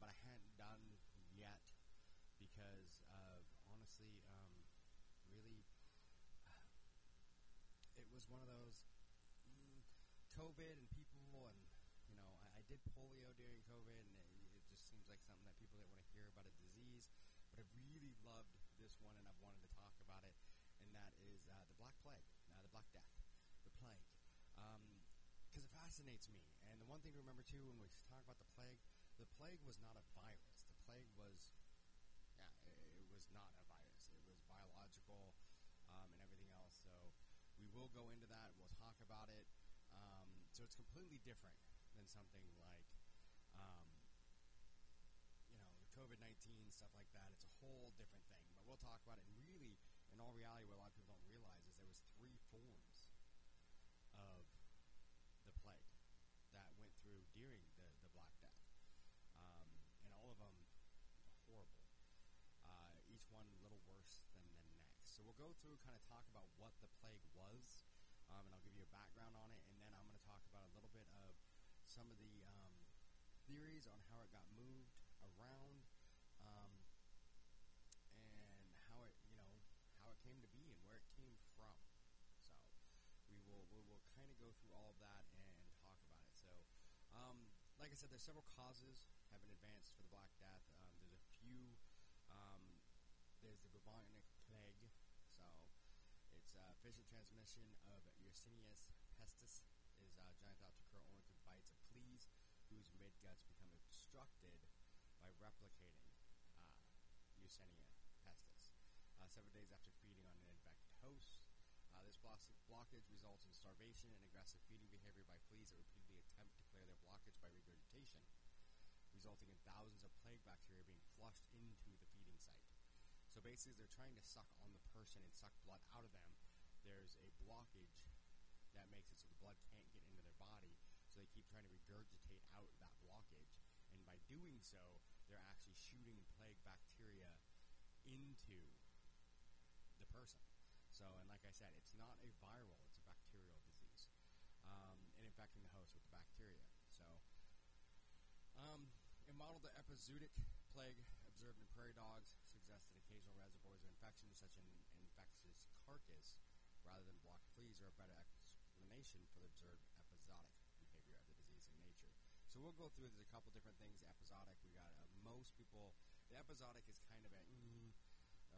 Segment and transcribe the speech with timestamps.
[0.00, 0.80] but I hadn't done
[1.36, 1.76] yet
[2.40, 4.56] because of honestly, um,
[5.28, 5.68] really,
[8.00, 8.80] it was one of those
[9.44, 9.84] mm,
[10.32, 11.60] COVID and people, and
[12.08, 14.08] you know, I, I did polio during COVID, and
[14.40, 17.12] it, it just seems like something that people didn't want to hear about a disease.
[17.52, 20.32] But I really loved this one, and I've wanted to talk about it,
[20.80, 23.12] and that is uh, the Black Plague, uh, the Black Death,
[23.68, 24.08] the plague,
[24.56, 26.40] because it fascinates me.
[26.64, 28.79] And the one thing to remember too, when we talk about the plague,
[29.20, 30.64] the plague was not a virus.
[30.64, 31.52] The plague was,
[32.32, 34.16] yeah, it, it was not a virus.
[34.16, 35.36] It was biological
[35.92, 36.80] um, and everything else.
[36.80, 36.96] So
[37.60, 38.56] we will go into that.
[38.56, 39.44] We'll talk about it.
[39.92, 41.60] Um, so it's completely different
[41.92, 42.88] than something like,
[43.52, 43.84] um,
[45.52, 47.28] you know, COVID nineteen stuff like that.
[47.36, 48.48] It's a whole different thing.
[48.56, 49.28] But we'll talk about it.
[49.28, 49.76] And really,
[50.14, 53.12] in all reality, what a lot of people don't realize is there was three forms
[54.16, 54.48] of
[55.44, 55.92] the plague
[56.56, 58.58] that went through during the, the Black Death,
[59.34, 59.70] um,
[60.06, 60.54] and all of them
[61.46, 61.82] horrible.
[62.62, 65.09] Uh, each one a little worse than the next.
[65.20, 67.84] So we'll go through, kind of talk about what the plague was,
[68.32, 70.40] um, and I'll give you a background on it, and then I'm going to talk
[70.48, 71.36] about a little bit of
[71.84, 72.72] some of the um,
[73.44, 75.84] theories on how it got moved around,
[76.40, 76.72] um,
[78.16, 79.60] and how it, you know,
[80.00, 81.76] how it came to be and where it came from.
[83.20, 85.44] So we will we will kind of go through all of that and
[85.84, 86.32] talk about it.
[86.32, 86.48] So,
[87.12, 87.44] um,
[87.76, 89.04] like I said, there's several causes
[89.36, 90.64] have been advanced for the Black Death.
[90.80, 91.76] Um, there's a few.
[92.32, 92.80] Um,
[93.44, 94.19] there's the bubonic
[96.80, 98.72] visual transmission of Yersinia
[99.12, 99.60] pestis
[100.00, 102.24] is uh, giant thought to occur only through bites of fleas
[102.72, 104.56] whose midguts become obstructed
[105.20, 106.08] by replicating
[106.56, 106.72] uh,
[107.36, 107.84] Yersinia
[108.24, 108.72] pestis.
[109.20, 111.44] Uh, several days after feeding on an infected host,
[111.92, 112.16] uh, this
[112.64, 116.88] blockage results in starvation and aggressive feeding behavior by fleas that repeatedly attempt to clear
[116.88, 118.24] their blockage by regurgitation,
[119.12, 122.72] resulting in thousands of plague bacteria being flushed into the feeding site.
[123.28, 126.39] So basically, they're trying to suck on the person and suck blood out of them,
[126.90, 128.10] there's a blockage
[128.74, 130.74] that makes it so the blood can't get into their body.
[131.06, 133.54] So they keep trying to regurgitate out that blockage,
[133.94, 134.98] and by doing so,
[135.30, 137.30] they're actually shooting plague bacteria
[138.06, 138.66] into
[139.98, 140.42] the person.
[140.90, 144.10] So, and like I said, it's not a viral; it's a bacterial disease,
[144.66, 146.66] um, and infecting the host with the bacteria.
[146.90, 147.06] So,
[148.58, 148.90] um,
[149.30, 150.34] it modeled the epizootic
[150.74, 150.98] plague
[151.30, 154.66] observed in prairie dogs, suggests that occasional reservoirs of infection, such an
[154.98, 156.36] infectious carcass,
[156.90, 161.46] rather than block fleas, are a better explanation for the observed episodic behavior of the
[161.46, 162.10] disease in nature.
[162.50, 163.14] So we'll go through.
[163.14, 164.02] There's a couple different things.
[164.02, 164.58] Episodic.
[164.66, 165.94] We got uh, most people.
[166.26, 167.94] The episodic is kind of a mm,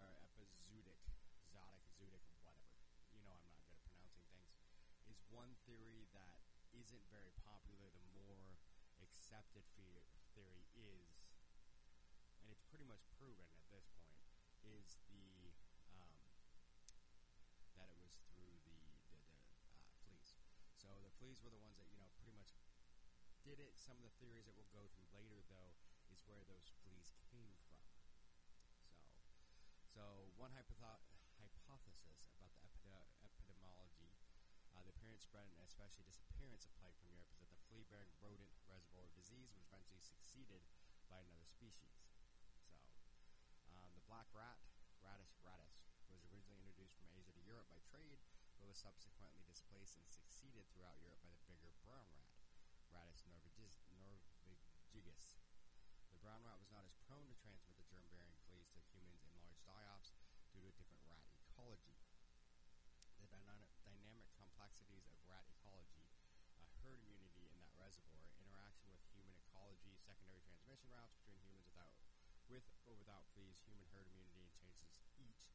[0.00, 1.00] or epizootic,
[1.53, 2.56] zodic, zootic, whatever.
[3.12, 4.56] You know, I'm not good at pronouncing things.
[5.09, 6.41] Is one theory that
[6.72, 7.93] isn't very popular.
[7.93, 8.56] The more
[9.00, 11.28] accepted theory is,
[12.41, 14.16] and it's pretty much proven at this point,
[14.64, 15.53] is the
[15.93, 16.16] um,
[17.76, 18.81] that it was through the
[19.12, 20.37] the, the uh, fleas.
[20.81, 20.88] So
[21.42, 22.54] were the ones that you know pretty much
[23.42, 23.75] did it.
[23.75, 25.75] Some of the theories that we'll go through later, though,
[26.14, 27.82] is where those fleas came from.
[27.98, 29.19] So,
[29.91, 31.02] so one hypotho-
[31.42, 34.14] hypothesis about the epide- epidemiology,
[34.70, 38.14] uh, the appearance, spread, and especially disappearance of plague from Europe is that the flea-bearing
[38.22, 40.62] rodent reservoir disease was eventually succeeded
[41.11, 42.06] by another species.
[42.70, 42.78] So,
[43.75, 44.62] um, the black rat,
[45.02, 50.00] Rattus ratus, was originally introduced from Asia to Europe by trade, but was subsequently displaced
[50.00, 52.32] and succeeded throughout Europe by the bigger brown rat,
[52.88, 53.76] Rattus norvegicus.
[56.08, 59.36] The brown rat was not as prone to transmit the germ-bearing fleas to humans in
[59.36, 60.16] large die-offs
[60.56, 62.00] due to a different rat ecology.
[63.20, 63.69] The dynamic,
[64.40, 66.08] complexities of rat ecology,
[66.56, 71.68] uh, herd immunity in that reservoir, interaction with human ecology, secondary transmission routes between humans
[71.68, 71.92] without,
[72.48, 75.52] with or without fleas, human herd immunity, and changes each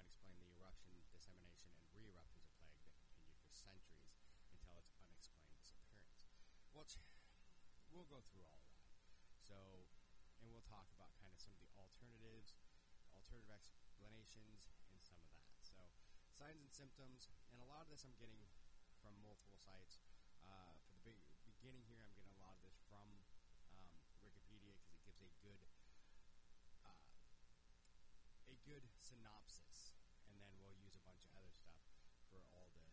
[0.00, 4.16] might explain the eruption, dissemination, and re-eruptions of plague that continued for centuries
[4.50, 6.26] until its unexplained disappearance.
[6.72, 6.96] Which
[7.92, 8.88] we'll go through all of that.
[9.36, 9.56] So,
[10.40, 12.56] and we'll talk about kind of some of the alternatives,
[13.12, 15.52] alternative explanations, and some of that.
[15.60, 15.76] So,
[16.32, 18.40] signs and symptoms, and a lot of this I'm getting
[19.02, 20.00] from multiple sites.
[20.40, 23.08] Uh, for the big, beginning here, I'm getting a lot of this from
[23.76, 23.92] um,
[24.24, 25.60] Wikipedia because it gives a good
[26.80, 26.96] uh,
[28.48, 29.92] a good synopsis,
[30.28, 31.84] and then we'll use a bunch of other stuff
[32.32, 32.84] for all the,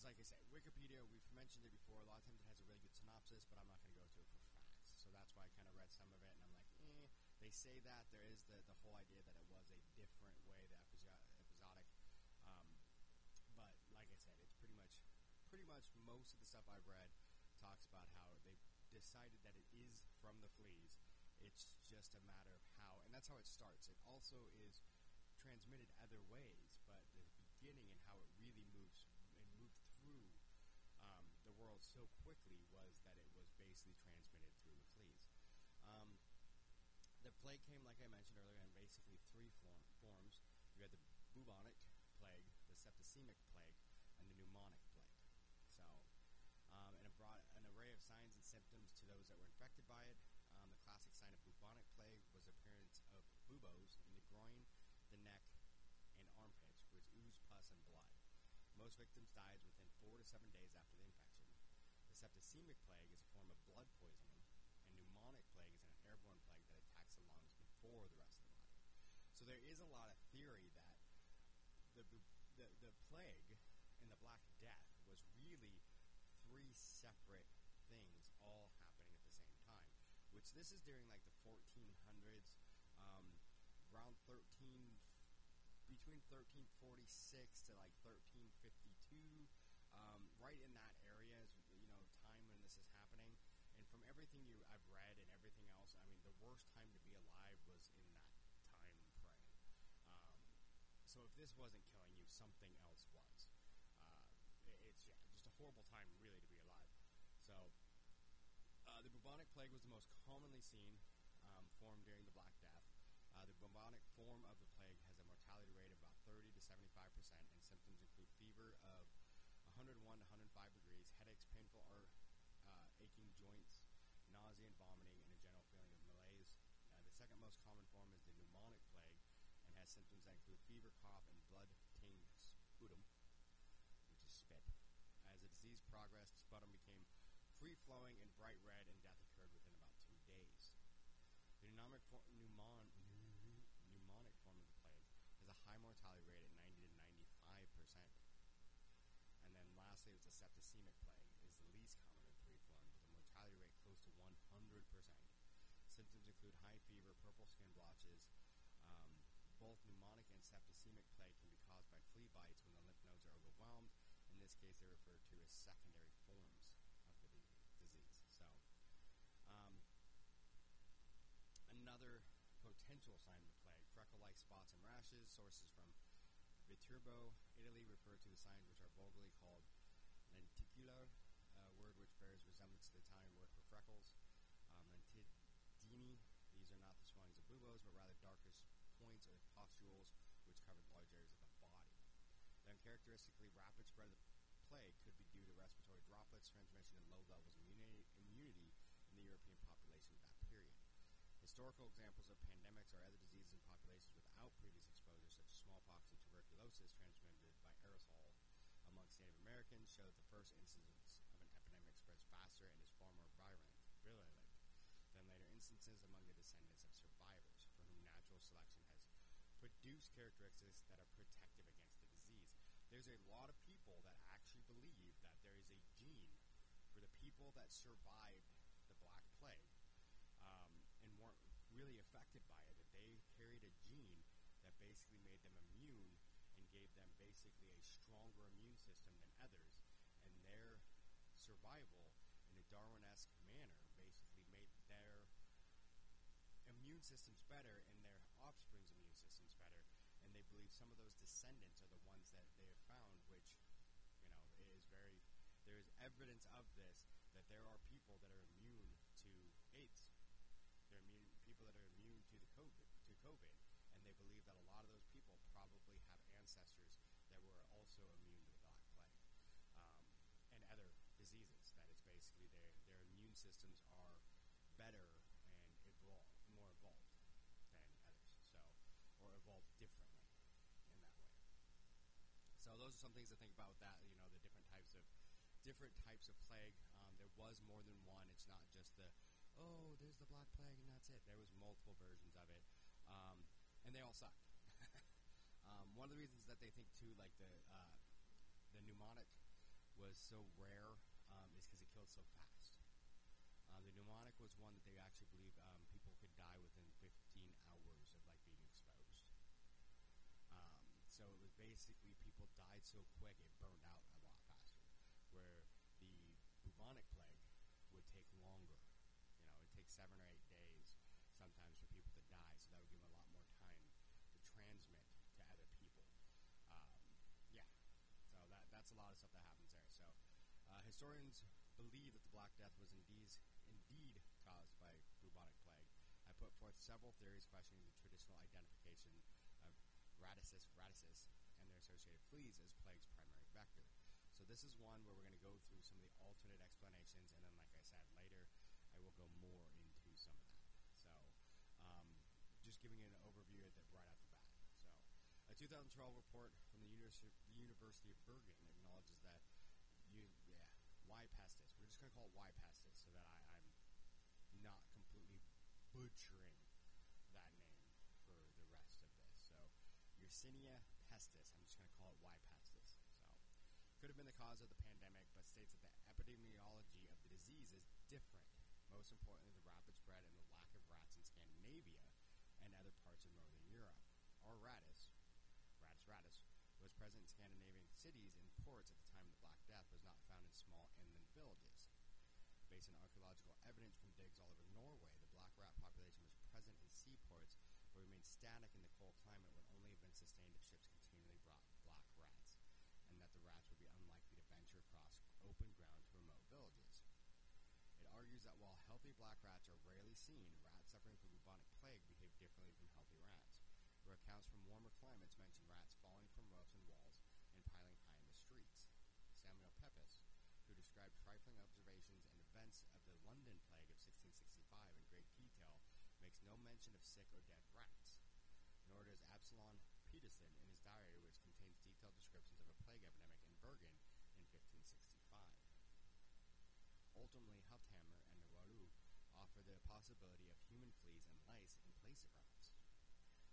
[0.00, 2.00] because like I said, Wikipedia, we've mentioned it before.
[2.00, 4.00] A lot of times it has a really good synopsis, but I'm not going to
[4.00, 4.72] go through it for facts.
[4.96, 7.12] So that's why I kind of read some of it, and I'm like, eh.
[7.44, 10.72] They say that there is the the whole idea that it was a different way,
[11.04, 11.92] the episodic.
[12.48, 12.80] Um,
[13.52, 15.04] but like I said, it's pretty much
[15.52, 17.12] pretty much most of the stuff I've read
[17.60, 18.56] talks about how they
[18.96, 20.96] decided that it is from the fleas.
[21.44, 23.92] It's just a matter of how, and that's how it starts.
[23.92, 24.80] It also is
[25.36, 29.04] transmitted other ways, but the beginning and how it really moves
[31.60, 35.28] world so quickly was that it was basically transmitted through the fleas.
[35.84, 36.16] Um,
[37.20, 40.40] the plague came, like I mentioned earlier, in basically three form, forms.
[40.80, 41.04] You had the
[41.36, 41.76] bubonic
[42.16, 43.76] plague, the septicemic plague,
[44.16, 45.12] and the pneumonic plague.
[45.76, 45.84] So,
[46.72, 49.84] um, and it brought an array of signs and symptoms to those that were infected
[49.84, 50.16] by it.
[50.56, 54.64] Um, the classic sign of bubonic plague was appearance of buboes in the groin,
[55.12, 55.44] the neck,
[56.16, 58.08] and armpits, which oozed pus and blood.
[58.80, 61.09] Most victims died within four to seven days after the infection.
[61.09, 61.09] The
[62.20, 64.44] septicemic plague is a form of blood poisoning,
[64.84, 68.44] and pneumonic plague is an airborne plague that attacks the lungs before the rest of
[68.44, 68.84] the body.
[69.32, 70.68] So there is a lot of theory
[71.96, 72.20] that the
[72.60, 73.56] the, the plague
[74.04, 75.80] and the Black Death was really
[76.44, 77.48] three separate
[77.88, 79.88] things all happening at the same time.
[80.36, 82.52] Which this is during like the 1400s,
[83.00, 83.32] um,
[83.88, 84.44] around 13,
[85.88, 89.48] between 1346 to like 1352,
[89.96, 93.34] um, right in that area is you know time when this is happening.
[93.74, 97.00] And from everything you I've read and everything else, I mean the worst time to
[97.04, 98.48] be alive was in that time
[98.80, 99.12] frame.
[99.92, 100.24] Um,
[101.04, 103.52] so if this wasn't killing you, something else was.
[103.92, 106.96] Uh, it, it's yeah, just a horrible time really to be alive.
[107.44, 107.52] So
[108.88, 110.96] uh, the bubonic plague was the most commonly seen
[111.44, 112.88] um, form during the Black Death.
[113.36, 116.60] Uh, the bubonic form of the plague has a mortality rate of about 30 to
[116.64, 119.04] 75 percent, and symptoms include fever of
[119.76, 120.89] 101 to 105 degrees,
[124.50, 126.50] nausea and vomiting, and a general feeling of malaise.
[126.90, 129.14] Uh, the second most common form is the pneumonic plague,
[129.62, 132.26] and has symptoms that include fever, cough, and blood-tinged
[132.66, 132.98] sputum,
[134.10, 134.66] which is spit.
[135.30, 137.06] As the disease progressed, sputum became
[137.62, 140.74] free-flowing and bright red, and death occurred within about two days.
[141.62, 144.66] The pneumonic, for, pneumon, pneumonic form of the plague
[145.38, 148.34] has a high mortality rate at 90 to 95 percent.
[149.46, 152.94] And then lastly, it's the septicemic plague is the least common of the three forms
[152.94, 155.26] with a mortality rate close to 100 percent.
[156.00, 158.32] Symptoms include high fever, purple skin blotches.
[158.88, 159.20] Um,
[159.60, 163.28] both pneumonic and septicemic plague can be caused by flea bites when the lymph nodes
[163.28, 163.92] are overwhelmed.
[164.32, 166.72] In this case, they're referred to as secondary forms
[167.04, 168.32] of the disease.
[168.32, 168.48] So,
[169.52, 169.76] um,
[171.68, 172.24] another
[172.64, 175.28] potential sign of plague freckle-like spots and rashes.
[175.28, 175.92] Sources from
[176.64, 179.68] Viterbo, Italy, refer to the signs which are vulgarly called
[180.32, 181.12] lenticular,
[181.60, 184.16] a word which bears resemblance to the Italian word for freckles.
[184.80, 186.22] Um, lentiggini,
[186.56, 187.06] these are not the
[187.70, 188.58] of but rather darkish
[188.98, 190.10] points or pustules
[190.50, 191.86] which covered large areas of the body.
[192.66, 197.10] The uncharacteristically rapid spread of the plague could be due to respiratory droplets transmission and
[197.14, 198.10] low levels of immunity,
[199.14, 200.74] in the European population at that period.
[201.42, 206.10] Historical examples of pandemics or other diseases in populations without previous exposure, such as smallpox
[206.10, 208.22] and tuberculosis transmitted by aerosol
[208.90, 212.94] amongst Native Americans, show that the first instance of an epidemic spreads faster and is
[212.98, 213.70] far more virulent,
[214.02, 214.42] virulent
[215.14, 216.99] than later instances among the descendants of
[218.50, 218.90] selection
[219.38, 222.50] has produced characteristics that are protective against the disease.
[222.90, 226.26] There's a lot of people that actually believe that there is a gene
[226.90, 228.50] for the people that survived
[228.90, 229.78] the Black Plague
[230.42, 230.66] um,
[231.06, 231.38] and weren't
[231.70, 234.26] really affected by it, that they carried a gene
[234.66, 236.18] that basically made them immune
[236.58, 239.86] and gave them basically a stronger immune system than others,
[240.26, 240.82] and their
[241.38, 242.10] survival
[242.50, 245.30] in a Darwin-esque manner basically made their
[246.66, 247.99] immune systems better and
[248.44, 249.88] offspring's immune systems better,
[250.24, 253.52] and they believe some of those descendants are the ones that they have found, which
[254.50, 255.16] you know is very.
[255.68, 257.06] There is evidence of this
[257.36, 258.90] that there are people that are immune
[259.22, 259.30] to
[259.78, 260.02] AIDS.
[260.90, 262.74] They're immune people that are immune to the COVID
[263.06, 263.48] to COVID,
[263.94, 266.90] and they believe that a lot of those people probably have ancestors
[267.30, 269.14] that were also immune to the Black Plague
[269.78, 269.94] um,
[270.54, 271.76] and other diseases.
[271.76, 274.14] That it's basically their their immune systems are
[274.80, 275.06] better
[275.44, 277.52] and evolved, more evolved than others.
[277.68, 277.76] So,
[279.20, 281.04] or evolved differently in that way.
[282.70, 283.98] So those are some things to think about with that.
[283.98, 285.02] You know, the different types of
[285.66, 286.78] different types of plague.
[287.02, 288.30] Um, there was more than one.
[288.30, 289.10] It's not just the
[289.58, 291.18] oh, there's the Black Plague and that's it.
[291.26, 292.62] There was multiple versions of it,
[293.10, 293.42] um,
[293.82, 294.46] and they all sucked.
[295.66, 297.90] um, one of the reasons that they think too, like the uh,
[298.70, 299.26] the pneumonic
[299.98, 300.94] was so rare,
[301.26, 302.78] um, is because it killed so fast.
[303.74, 307.18] Uh, the pneumonic was one that they actually believe um, people could die within 15
[307.74, 309.26] hours of like being exposed.
[310.54, 310.70] Um,
[311.10, 312.14] so it was basically
[312.80, 314.72] died so quick it burned out a lot faster.
[315.36, 315.68] Where
[316.00, 316.32] the
[316.64, 317.36] bubonic plague
[317.92, 318.80] would take longer.
[319.44, 320.88] You know, it takes seven or eight days
[321.36, 324.48] sometimes for people to die, so that would give them a lot more time to
[324.48, 325.92] transmit to other people.
[326.72, 326.88] Um,
[327.52, 327.68] yeah,
[328.32, 329.92] so that that's a lot of stuff that happens there.
[329.92, 330.08] So
[330.72, 331.44] uh, historians
[331.76, 333.28] believe that the Black Death was indeed
[333.68, 335.84] indeed caused by bubonic plague.
[336.24, 339.12] I put forth several theories questioning the traditional identification
[339.68, 339.76] of
[340.16, 341.28] radicis radicis
[341.80, 343.88] associated fleas as plague's primary vector.
[344.36, 347.32] So this is one where we're going to go through some of the alternate explanations,
[347.32, 348.44] and then, like I said, later
[348.92, 350.68] I will go more into some of that.
[351.00, 351.08] So,
[351.88, 352.08] um,
[352.60, 354.52] just giving you an overview at the, right off the bat.
[355.40, 355.88] So, a 2012
[356.20, 359.40] report from the University, University of Bergen acknowledges that
[360.04, 360.68] you, yeah,
[361.08, 361.72] Y pestis.
[361.80, 363.48] We're just going to call it Y pestis so that I,
[364.52, 365.40] I'm not completely
[365.96, 366.52] butchering
[367.32, 367.56] that
[368.28, 369.24] name for the rest of this.
[369.40, 369.56] So,
[370.20, 371.50] Yersinia pestis.
[371.52, 372.86] I'm just going to call it Y pestis.
[372.86, 373.02] So,
[374.00, 377.28] could have been the cause of the pandemic, but states that the epidemiology of the
[377.36, 378.48] disease is different.
[378.88, 382.00] Most importantly, the rapid spread and the lack of rats in Scandinavia
[382.64, 384.00] and other parts of Northern Europe.
[384.48, 384.56] R.
[384.56, 385.12] rattus,
[385.84, 386.40] rattus rattus,
[386.80, 390.00] was present in Scandinavian cities and ports at the time of the Black Death, was
[390.00, 391.92] not found in small inland villages.
[392.72, 396.72] Based on archaeological evidence from digs all over Norway, the black rat population was present
[396.80, 397.52] in seaports,
[397.92, 401.36] but remained static in the cold climate would only have been sustained if ships continually
[401.44, 402.64] brought black rats,
[403.12, 405.10] and that the rats would be unlikely to venture across
[405.42, 407.02] open ground to remote villages.
[408.00, 408.06] It
[408.40, 412.32] argues that while healthy black rats are rarely seen, rats suffering from bubonic plague behave
[412.40, 413.60] differently from healthy rats.
[414.08, 417.20] Where accounts from warmer climates mention rats falling from roofs and walls
[417.52, 418.80] and piling high in the streets.
[419.44, 420.24] Samuel Pepys,
[420.64, 425.76] who described trifling observations and events of the London plague of 1665 in great detail,
[426.24, 428.24] makes no mention of sick or dead rats.
[428.88, 433.44] Nor does Absalon Pederssøn in his diary, which contains detailed descriptions of a plague epidemic
[433.44, 433.92] in Bergen
[434.40, 435.28] in 1565.
[437.20, 438.00] Ultimately, offer
[439.70, 442.74] the possibility of human fleas and lice in place of rats.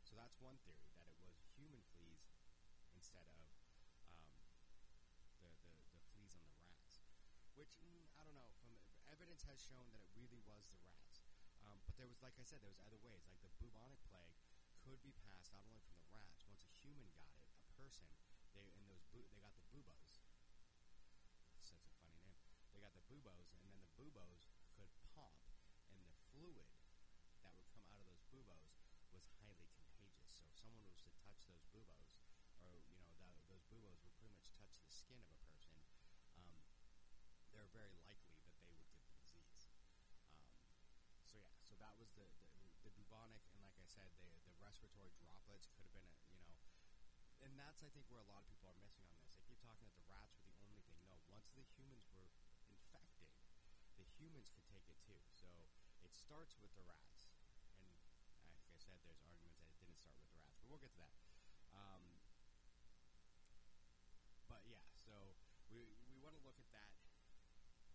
[0.02, 2.26] So that's one theory, that it was human fleas
[2.96, 3.46] instead of
[4.10, 4.34] um,
[5.44, 7.06] the, the, the fleas on the rats.
[7.54, 8.74] Which, mm, I don't know, from
[9.10, 11.22] evidence has shown that it really was the rats.
[11.62, 13.26] Um, but there was, like I said, there was other ways.
[13.26, 14.34] Like the bubonic plague
[14.82, 16.46] could be passed not only from the rats.
[16.46, 18.08] Once a human got it, a person,
[18.54, 20.22] they in those bu- they got the buboes.
[21.60, 22.38] Such a funny name.
[22.72, 24.48] They got the buboes, and then the buboes
[24.78, 25.36] could pop,
[25.92, 26.70] and the fluid
[27.42, 28.78] that would come out of those buboes
[29.10, 30.30] was highly contagious.
[30.38, 32.14] So if someone was to touch those buboes,
[32.62, 35.82] or you know that, those buboes would pretty much touch the skin of a person,
[36.38, 36.62] um,
[37.50, 39.74] they're very likely that they would get the disease.
[40.30, 40.54] Um,
[41.26, 44.54] so yeah, so that was the, the the bubonic, and like I said, the the
[44.62, 46.62] respiratory droplets could have been a you know,
[47.42, 49.34] and that's I think where a lot of people are missing on this.
[49.34, 51.02] They keep talking that the rats were the only thing.
[51.10, 52.30] No, once the humans were
[52.70, 53.34] infected,
[53.98, 55.18] the humans could take it too.
[55.34, 55.50] So
[56.48, 57.28] starts with the rats,
[57.76, 57.84] and
[58.56, 60.96] like I said, there's arguments that it didn't start with the rats, but we'll get
[60.96, 61.20] to that.
[61.76, 62.24] Um,
[64.48, 65.36] but yeah, so
[65.68, 66.96] we we want to look at that.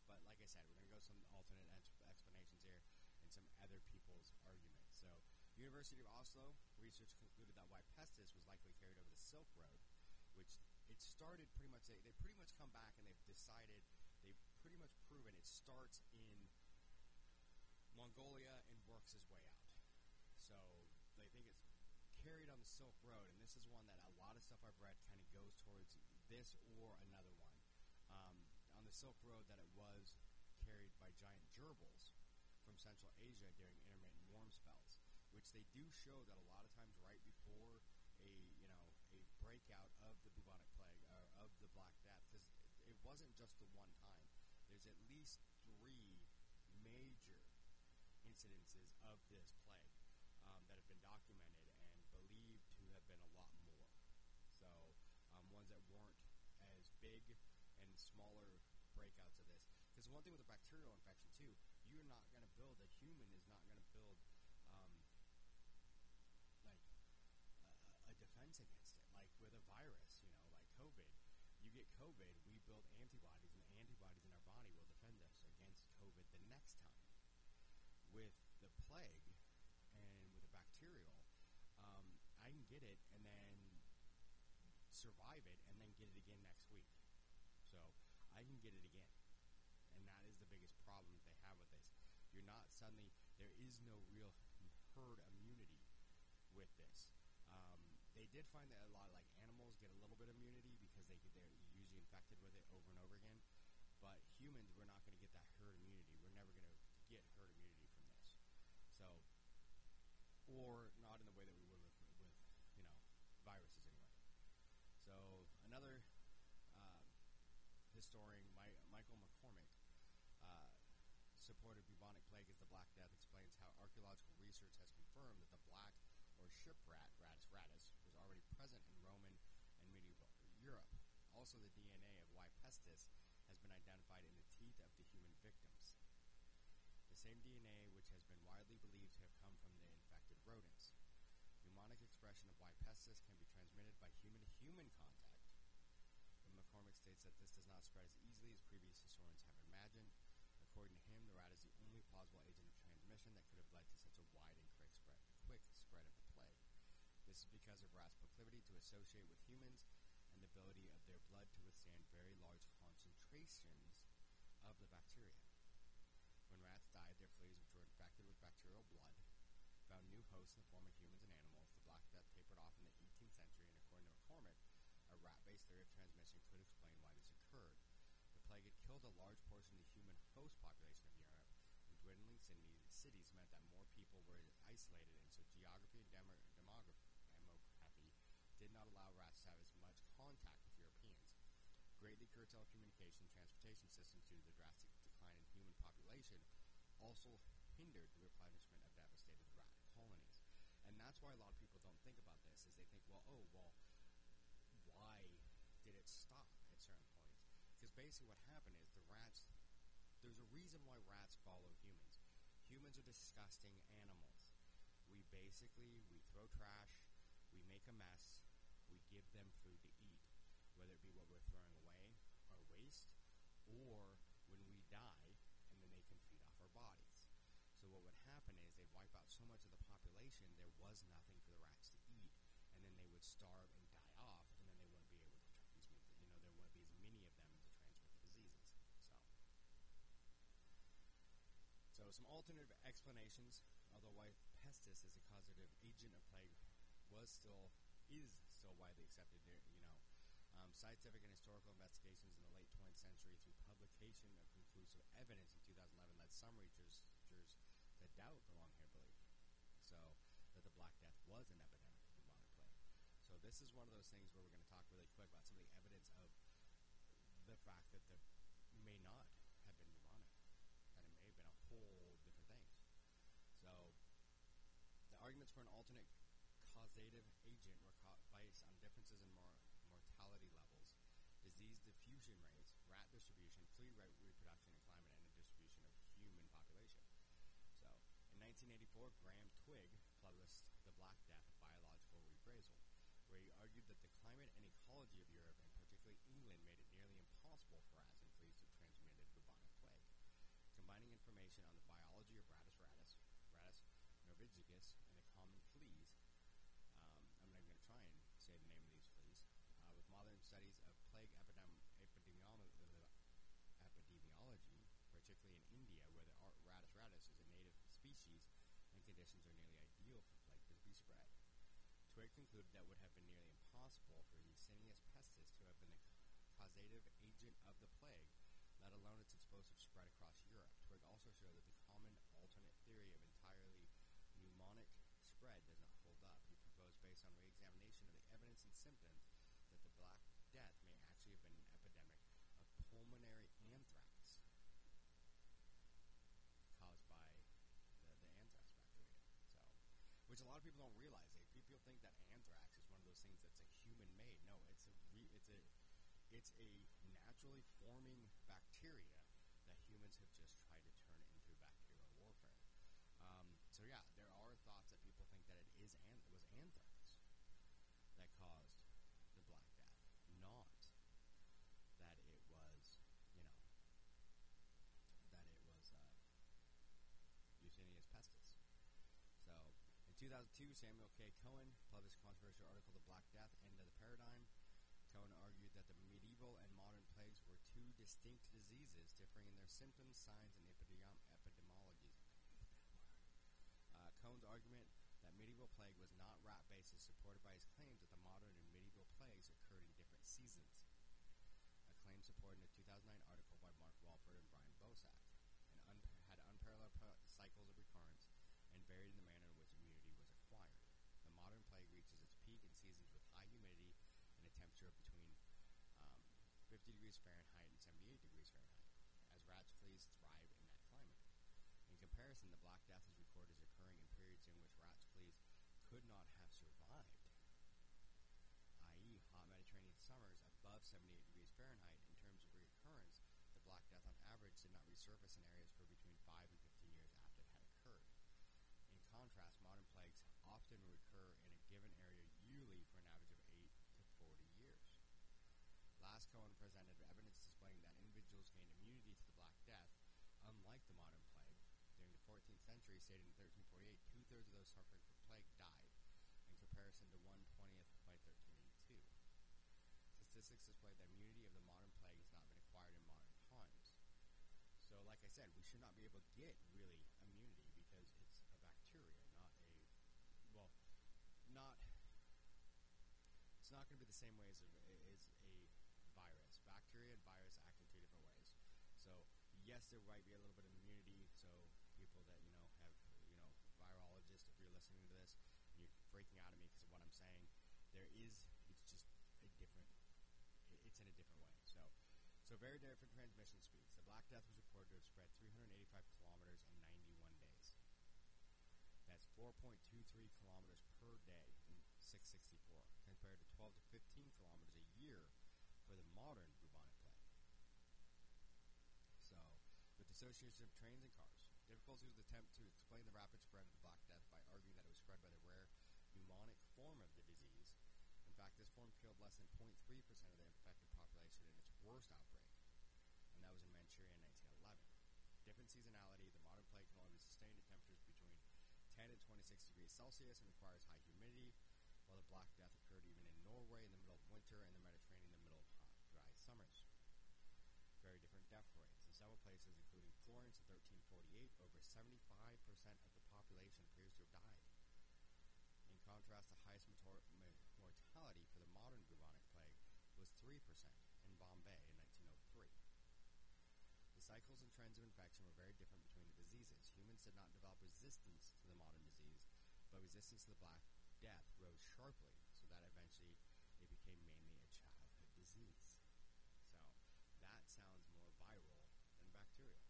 [0.05, 2.85] But like I said, we're going to go some alternate ex- explanations here
[3.25, 5.01] and some other people's arguments.
[5.01, 5.09] So,
[5.57, 7.81] University of Oslo research concluded that Y.
[7.97, 9.81] pestis was likely carried over the Silk Road,
[10.37, 10.61] which
[10.93, 11.89] it started pretty much.
[11.89, 13.81] They, they pretty much come back and they've decided
[14.21, 16.32] they've pretty much proven it starts in
[18.03, 19.63] Mongolia and works its way out.
[20.43, 20.59] So
[21.15, 21.71] they think it's
[22.19, 24.83] carried on the Silk Road, and this is one that a lot of stuff I've
[24.83, 27.55] read kind of goes towards this or another one.
[28.11, 28.35] Um,
[28.75, 30.19] on the Silk Road, that it was
[30.67, 32.11] carried by giant gerbils
[32.67, 34.99] from Central Asia during intermittent warm spells,
[35.31, 37.87] which they do show that a lot of times right before
[38.27, 38.83] a you know
[39.15, 42.51] a breakout of the bubonic plague or of the Black Death, because
[42.91, 44.27] it wasn't just the one time.
[44.67, 46.12] There's at least three
[48.33, 49.93] incidences of this plague
[50.49, 53.77] um, that have been documented and believed to have been a lot more.
[54.57, 54.89] So
[55.37, 56.17] um, ones that weren't
[56.65, 57.21] as big
[57.77, 58.49] and smaller
[58.97, 59.69] breakouts of this.
[59.93, 61.53] Because one thing with a bacterial infection too,
[61.85, 64.17] you're not going to build a human is not going to build
[64.73, 64.97] um,
[66.65, 66.97] like a,
[68.09, 69.05] a defense against it.
[69.13, 71.05] Like with a virus, you know, like COVID,
[71.61, 75.45] you get COVID, we build antibodies, and the antibodies in our body will defend us
[75.53, 76.97] against COVID the next time.
[78.13, 79.25] With the plague
[79.97, 81.17] and with a bacterial,
[81.81, 82.05] um,
[82.45, 83.49] I can get it and then
[84.93, 86.93] survive it and then get it again next week.
[87.67, 87.81] So
[88.37, 89.09] I can get it again.
[89.97, 91.89] And that is the biggest problem that they have with this.
[92.37, 94.31] You're not suddenly, there is no real
[94.95, 95.81] herd immunity
[96.53, 97.09] with this.
[97.49, 97.81] Um,
[98.13, 100.77] they did find that a lot of like animals get a little bit of immunity
[100.85, 103.41] because they they're usually infected with it over and over again.
[104.05, 106.19] But humans, we're not going to get that herd immunity.
[106.21, 106.77] We're never going to
[107.09, 108.37] get herd immunity from this.
[108.99, 109.07] So,
[110.53, 112.37] or not in the way that we would with, with
[112.77, 112.99] you know,
[113.47, 114.19] viruses anyway.
[115.07, 115.15] So
[115.71, 116.05] another
[116.77, 116.99] uh,
[118.03, 119.71] historian, My, Michael McCormick,
[120.43, 120.67] uh,
[121.39, 125.63] supported bubonic plague as the Black Death, explains how archaeological research has confirmed that the
[125.71, 125.95] black
[126.43, 129.39] or ship rat, Rattus rattus, was already present in Roman
[129.79, 130.27] and medieval
[130.59, 130.91] Europe.
[131.31, 132.43] Also, the DNA of Y.
[132.59, 133.07] pestis
[133.47, 135.95] has been identified in the teeth of the human victims.
[137.07, 140.99] The same DNA which has been widely believed to have come from the infected rodents.
[141.63, 142.75] Pneumonic expression of Y.
[142.83, 145.02] pestis can be transmitted by human to human contact.
[147.23, 150.11] That this does not spread as easily as previous historians have imagined.
[150.71, 153.71] According to him, the rat is the only plausible agent of transmission that could have
[153.75, 156.67] led to such a wide and quick spread, quick spread of the plague.
[157.31, 159.87] This is because of rats' proclivity to associate with humans
[160.35, 164.03] and the ability of their blood to withstand very large concentrations
[164.67, 165.47] of the bacteria.
[166.51, 169.15] When rats died, their fleas, which were infected with bacterial blood,
[169.87, 171.71] found new hosts in the form of humans and animals.
[171.77, 174.59] The Black Death tapered off in the 18th century, and according to McCormick,
[175.13, 177.77] a rat-based theory of transmission could explain why this occurred.
[178.33, 181.49] The plague had killed a large portion of the human host population of Europe,
[181.89, 182.37] and dwindling
[182.93, 187.17] cities meant that more people were isolated, and so geography and demo- demography,
[188.61, 191.33] did not allow rats to have as much contact with Europeans.
[191.97, 196.45] Greatly curtailed communication transportation systems due to the drastic decline in human population
[197.01, 197.41] also
[197.73, 200.45] hindered the replenishment of devastated rat colonies.
[200.85, 201.25] And that's
[204.93, 205.41] why
[205.89, 205.97] a
[207.93, 209.53] Because basically what happened is the rats,
[210.25, 212.25] there's a reason why rats follow humans.
[212.73, 214.49] Humans are disgusting animals.
[215.13, 217.05] We basically, we throw trash,
[217.53, 218.33] we make a mess,
[218.89, 220.25] we give them food to eat,
[220.73, 222.17] whether it be what we're throwing away,
[222.49, 223.13] our waste,
[223.69, 224.17] or
[224.49, 225.37] when we die,
[225.69, 227.29] and then they can feed off our bodies.
[227.77, 231.05] So what would happen is they'd wipe out so much of the population, there was
[231.05, 232.33] nothing for the rats to eat,
[232.73, 235.45] and then they would starve and die off, and then they wouldn't be able to
[235.45, 238.73] transmit, you know, there wouldn't be as many of them to transmit the diseases.
[239.13, 239.21] So,
[241.93, 243.65] so some alternative explanations,
[243.97, 244.29] although Y.
[244.61, 246.61] pestis is a causative agent of plague,
[247.09, 247.73] was still
[248.13, 249.41] is still widely accepted.
[249.73, 249.97] You know,
[250.61, 255.57] um, scientific and historical investigations in the late 20th century through publication of conclusive evidence
[255.57, 257.57] in 2011 led some researchers
[257.97, 259.17] to doubt the long-haired belief.
[259.89, 259.97] So
[260.53, 262.85] that the Black Death was an epidemic of bubonic plague.
[263.25, 265.65] So this is one of those things where we're going to talk really quick about
[265.73, 266.29] some of the evidence of
[267.49, 268.21] the fact that there
[268.85, 269.27] may not
[269.67, 270.37] have been bubonic,
[270.95, 272.79] that it may have been a whole different things.
[273.59, 273.73] So
[275.11, 276.09] the arguments for an alternate
[276.73, 279.53] causative agent were ca- based on differences in mor-
[279.93, 280.89] mortality levels,
[281.45, 286.49] disease diffusion rates, rat distribution, flea rate reproduction and climate, and the distribution of human
[286.49, 287.05] population.
[287.77, 287.93] So,
[288.33, 289.93] in 1984, Graham Twigg
[290.25, 292.81] published The Black Death Biological Reappraisal,
[293.29, 296.89] where he argued that the climate and ecology of Europe, and particularly England, made it
[296.97, 300.01] nearly impossible for rats and fleas to transmit bubonic plague.
[300.75, 303.15] Combining information on the biology of Rattus rattus,
[303.63, 306.11] Rattus norvegicus, and the common fleas,
[306.99, 309.47] um, I'm not even going to try and say the name of these fleas,
[309.79, 313.07] uh, with modern studies of plague epidem- epidemiology,
[313.79, 314.83] epidemiology,
[315.15, 318.49] particularly in India, where the Ar- Rattus rattus is a native species
[318.91, 320.25] and conditions are nearly ideal
[320.67, 321.49] for to be spread.
[322.13, 325.97] Twigg concluded that would have been nearly impossible for Yersinia pestis to have been
[326.37, 328.29] the causative agent of the plague,
[328.85, 330.69] let alone its explosive spread across Europe.
[330.85, 333.89] Twigg also showed that the common alternate theory of entirely
[334.37, 334.89] pneumonic
[335.25, 336.29] spread does not hold up.
[336.45, 339.25] He proposed, based on re-examination of the evidence and symptoms,
[339.73, 340.21] that the Black
[340.53, 342.13] Death may actually have been an epidemic
[342.61, 345.01] of pulmonary anthrax caused by the,
[346.77, 347.49] the anthrax bacteria.
[349.41, 349.57] So,
[350.29, 351.29] which a lot of people don't realize.
[351.37, 354.37] They, people think that anthrax is one of those things that's a human made.
[354.47, 355.59] No, it's a re, it's a
[356.35, 356.71] it's a
[357.43, 359.19] naturally forming bacteria
[359.67, 362.39] that humans have just tried to turn into bacterial warfare.
[363.23, 366.47] Um, so yeah, there are thoughts that people think that it is an, it was
[366.55, 367.19] anthrax
[368.15, 368.79] that caused
[369.35, 369.99] the Black Death,
[370.39, 370.71] not
[371.99, 373.03] that it was,
[373.35, 373.59] you know,
[375.35, 376.15] that it was uh,
[377.59, 378.55] Yersinia pestis.
[379.43, 379.53] So,
[380.07, 381.35] in 2002, Samuel K.
[381.43, 381.75] Cohen
[382.53, 384.45] there's your article, The Black Death, End of the Paradigm.
[385.09, 389.73] Cohen argued that the medieval and modern plagues were two distinct diseases, differing in their
[389.73, 391.41] symptoms, signs, and epidemiology.
[393.97, 394.85] Uh, Cohen's argument
[395.25, 398.69] that medieval plague was not rat-based is supported by his claims that the modern and
[398.69, 400.85] medieval plagues occurred in different seasons,
[401.89, 405.17] a claim supported in a 2009 article by Mark Welford and Brian Bossak,
[405.73, 406.93] and un- had unparalleled
[407.33, 408.29] cycles of recurrence
[408.77, 409.42] and varied in the manner
[416.93, 418.93] degrees Fahrenheit and 78 degrees Fahrenheit,
[419.33, 421.17] as rats, fleas thrive in that climate.
[421.89, 425.41] In comparison, the Black Death is recorded as occurring in periods in which rats, fleas
[425.89, 427.17] could not have survived,
[428.85, 432.05] i.e., hot Mediterranean summers above 78 degrees Fahrenheit.
[432.13, 433.25] In terms of reoccurrence,
[433.57, 436.93] the Black Death on average did not resurface in areas for between 5 and 15
[436.93, 438.05] years after it had occurred.
[438.93, 443.57] In contrast, modern plagues often recur in a given area yearly for an average of
[443.57, 444.93] 8 to 40 years.
[446.23, 449.91] Lascaux presented evidence displaying that individuals gained immunity to the Black Death,
[450.47, 451.59] unlike the modern plague.
[451.99, 455.83] During the 14th century, stated in 1348, two-thirds of those suffering from plague died,
[456.47, 459.03] in comparison to one twentieth by 1382.
[460.15, 463.91] Statistics display that immunity of the modern plague has not been acquired in modern times.
[464.79, 468.39] So, like I said, we should not be able to get really immunity because it's
[468.55, 469.75] a bacteria, not a
[470.55, 470.71] well,
[471.51, 471.83] not.
[473.59, 474.71] It's not going to be the same way as a.
[477.03, 478.63] Bacteria and virus act in two different ways.
[478.95, 479.11] So,
[479.67, 481.27] yes, there might be a little bit of immunity.
[481.35, 481.51] So,
[481.99, 482.95] people that you know have
[483.27, 483.51] you know
[483.91, 485.35] virologists, if you're listening to this
[485.75, 487.43] and you're freaking out at me because of what I'm saying,
[487.91, 488.55] there is.
[488.71, 489.11] It's just
[489.43, 489.91] a different.
[490.87, 491.59] It's in a different way.
[491.67, 491.83] So,
[492.47, 493.99] so very different transmission speeds.
[493.99, 497.83] The Black Death was reported to have spread 385 kilometers in 91 days.
[499.11, 499.75] That's 4.23
[500.39, 502.63] kilometers per day in 664,
[503.03, 505.27] compared to 12 to 15 kilometers a year
[505.93, 507.29] for the modern bubonic plague.
[509.21, 509.37] So,
[510.01, 511.35] with the association of trains and cars,
[511.67, 514.87] difficulties with attempt to explain the rapid spread of the Black Death by arguing that
[514.87, 515.75] it was spread by the rare
[516.15, 517.75] pneumonic form of the disease.
[518.23, 519.75] In fact, this form killed less than 0.3%
[520.31, 522.55] of the infected population in its worst outbreak,
[523.35, 524.95] and that was in Manchuria in 1911.
[525.43, 528.39] Different seasonality, the modern plague can only be sustained at temperatures between
[528.95, 531.51] 10 and 26 degrees Celsius and requires high humidity,
[532.07, 534.87] while the Black Death occurred even in Norway in the middle of winter and the
[534.87, 536.87] Mediterranean in the middle of hot, dry summers.
[538.07, 539.03] Very different death rates.
[539.03, 539.83] In several places,
[540.41, 544.65] in 1348, over 75% of the population appears to have died.
[545.93, 547.21] In contrast, the highest mo-
[547.77, 549.77] mortality for the modern bubonic plague
[550.17, 550.57] was 3%
[551.29, 552.65] in Bombay in 1903.
[554.17, 556.89] The cycles and trends of infection were very different between the diseases.
[556.97, 559.45] Humans did not develop resistance to the modern disease,
[559.93, 560.81] but resistance to the Black
[561.21, 563.37] Death rose sharply, so that eventually
[563.85, 566.01] it became mainly a childhood disease.
[567.29, 568.87] So that sounds more viral
[569.19, 569.83] than bacterial.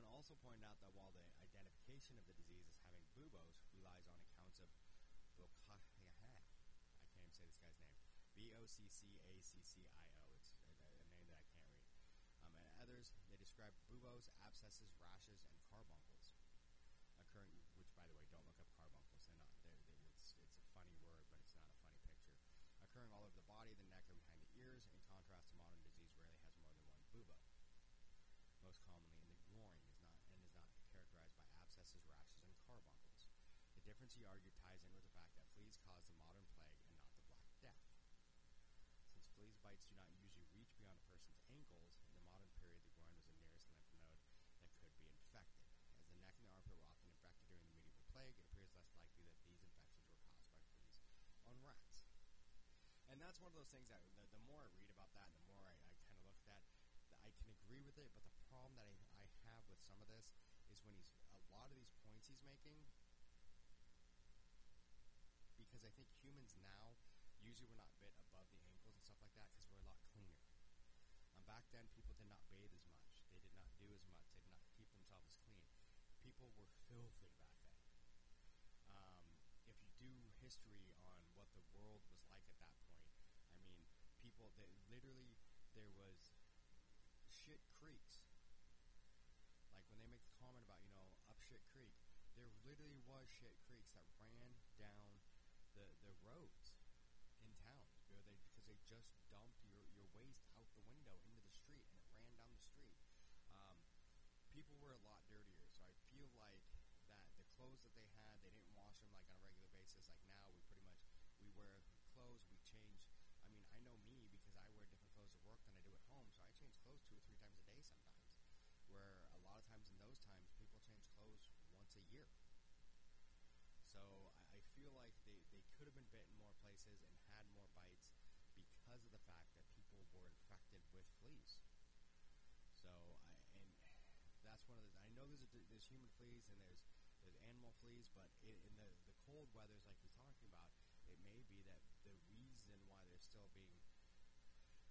[0.00, 4.08] Cohn also pointed out that while the identification of the disease as having buboes relies
[4.08, 4.72] on accounts of
[5.36, 8.00] Boccaccio, I can't even say this guy's name,
[8.32, 10.16] B O C C A C C I O.
[10.40, 11.84] It's a, a name that I can't read.
[12.48, 16.32] Um, and others, they describe buboes, abscesses, rashes, and carbuncles
[17.20, 17.60] occurring.
[17.76, 19.28] Which, by the way, don't look up carbuncles.
[19.28, 19.52] They're not.
[19.68, 22.40] They're, they're, it's it's a funny word, but it's not a funny picture.
[22.88, 24.88] Occurring all over the body, the neck, and behind the ears.
[24.96, 27.36] In contrast to modern disease, rarely has more than one bubo.
[28.60, 33.26] Most commonly in the groin is not and is not characterized abscesses, rashes, and carbuncles.
[33.74, 36.78] The difference, he argued, ties in with the fact that fleas cause the modern plague
[36.86, 37.82] and not the Black Death.
[39.10, 42.78] Since fleas' bites do not usually reach beyond a person's ankles, in the modern period,
[42.86, 44.22] the groin was the nearest lymph node
[44.62, 45.66] that could be infected.
[46.06, 48.70] As the neck and the armpit were often infected during the medieval plague, it appears
[48.70, 52.06] less likely that these infections were caused by fleas on rats.
[53.10, 55.42] And that's one of those things that the, the more I read about that, the
[55.50, 56.62] more I, I kind of look at that
[57.24, 58.10] I can agree with it.
[58.16, 60.32] But the problem that I, I have with some of this
[60.72, 62.78] is when he's a lot of these points he's making,
[65.58, 66.94] because I think humans now
[67.42, 69.98] usually we're not bit above the ankles and stuff like that because we're a lot
[70.14, 70.38] cleaner.
[71.34, 73.18] Um, back then, people did not bathe as much.
[73.34, 74.22] They did not do as much.
[74.30, 75.66] They did not keep themselves as clean.
[76.22, 77.82] People were filthy back then.
[78.94, 79.18] Um,
[79.66, 83.10] if you do history on what the world was like at that point,
[83.50, 83.82] I mean,
[84.22, 85.34] people that literally
[85.74, 86.38] there was
[87.26, 88.22] shit creeks.
[89.74, 91.94] Like when they make the comment about you know up shit creek,
[92.40, 95.20] there literally was shit creeks that ran down
[95.76, 96.72] the the roads
[97.44, 97.84] in town.
[98.08, 101.52] You know, they, because they just dumped your your waste out the window into the
[101.52, 102.96] street and it ran down the street.
[103.52, 103.76] Um,
[104.56, 106.64] people were a lot dirtier, so I feel like
[107.04, 110.08] that the clothes that they had, they didn't wash them like on a regular basis.
[110.08, 110.96] Like now, we pretty much
[111.44, 113.04] we wear clothes, we change.
[113.44, 115.92] I mean, I know me because I wear different clothes at work than I do
[115.92, 118.32] at home, so I change clothes two or three times a day sometimes.
[118.88, 122.26] Where a lot of times in those times, people change clothes once a year.
[123.90, 127.10] So I, I feel like they, they could have been bit in more places and
[127.34, 128.14] had more bites
[128.54, 131.58] because of the fact that people were infected with fleas.
[132.78, 133.02] So I,
[133.58, 133.66] and
[134.46, 136.86] that's one of the I know there's a, there's human fleas and there's
[137.26, 140.70] there's animal fleas, but in, in the the cold weathers like you're talking about,
[141.10, 143.74] it may be that the reason why there's still being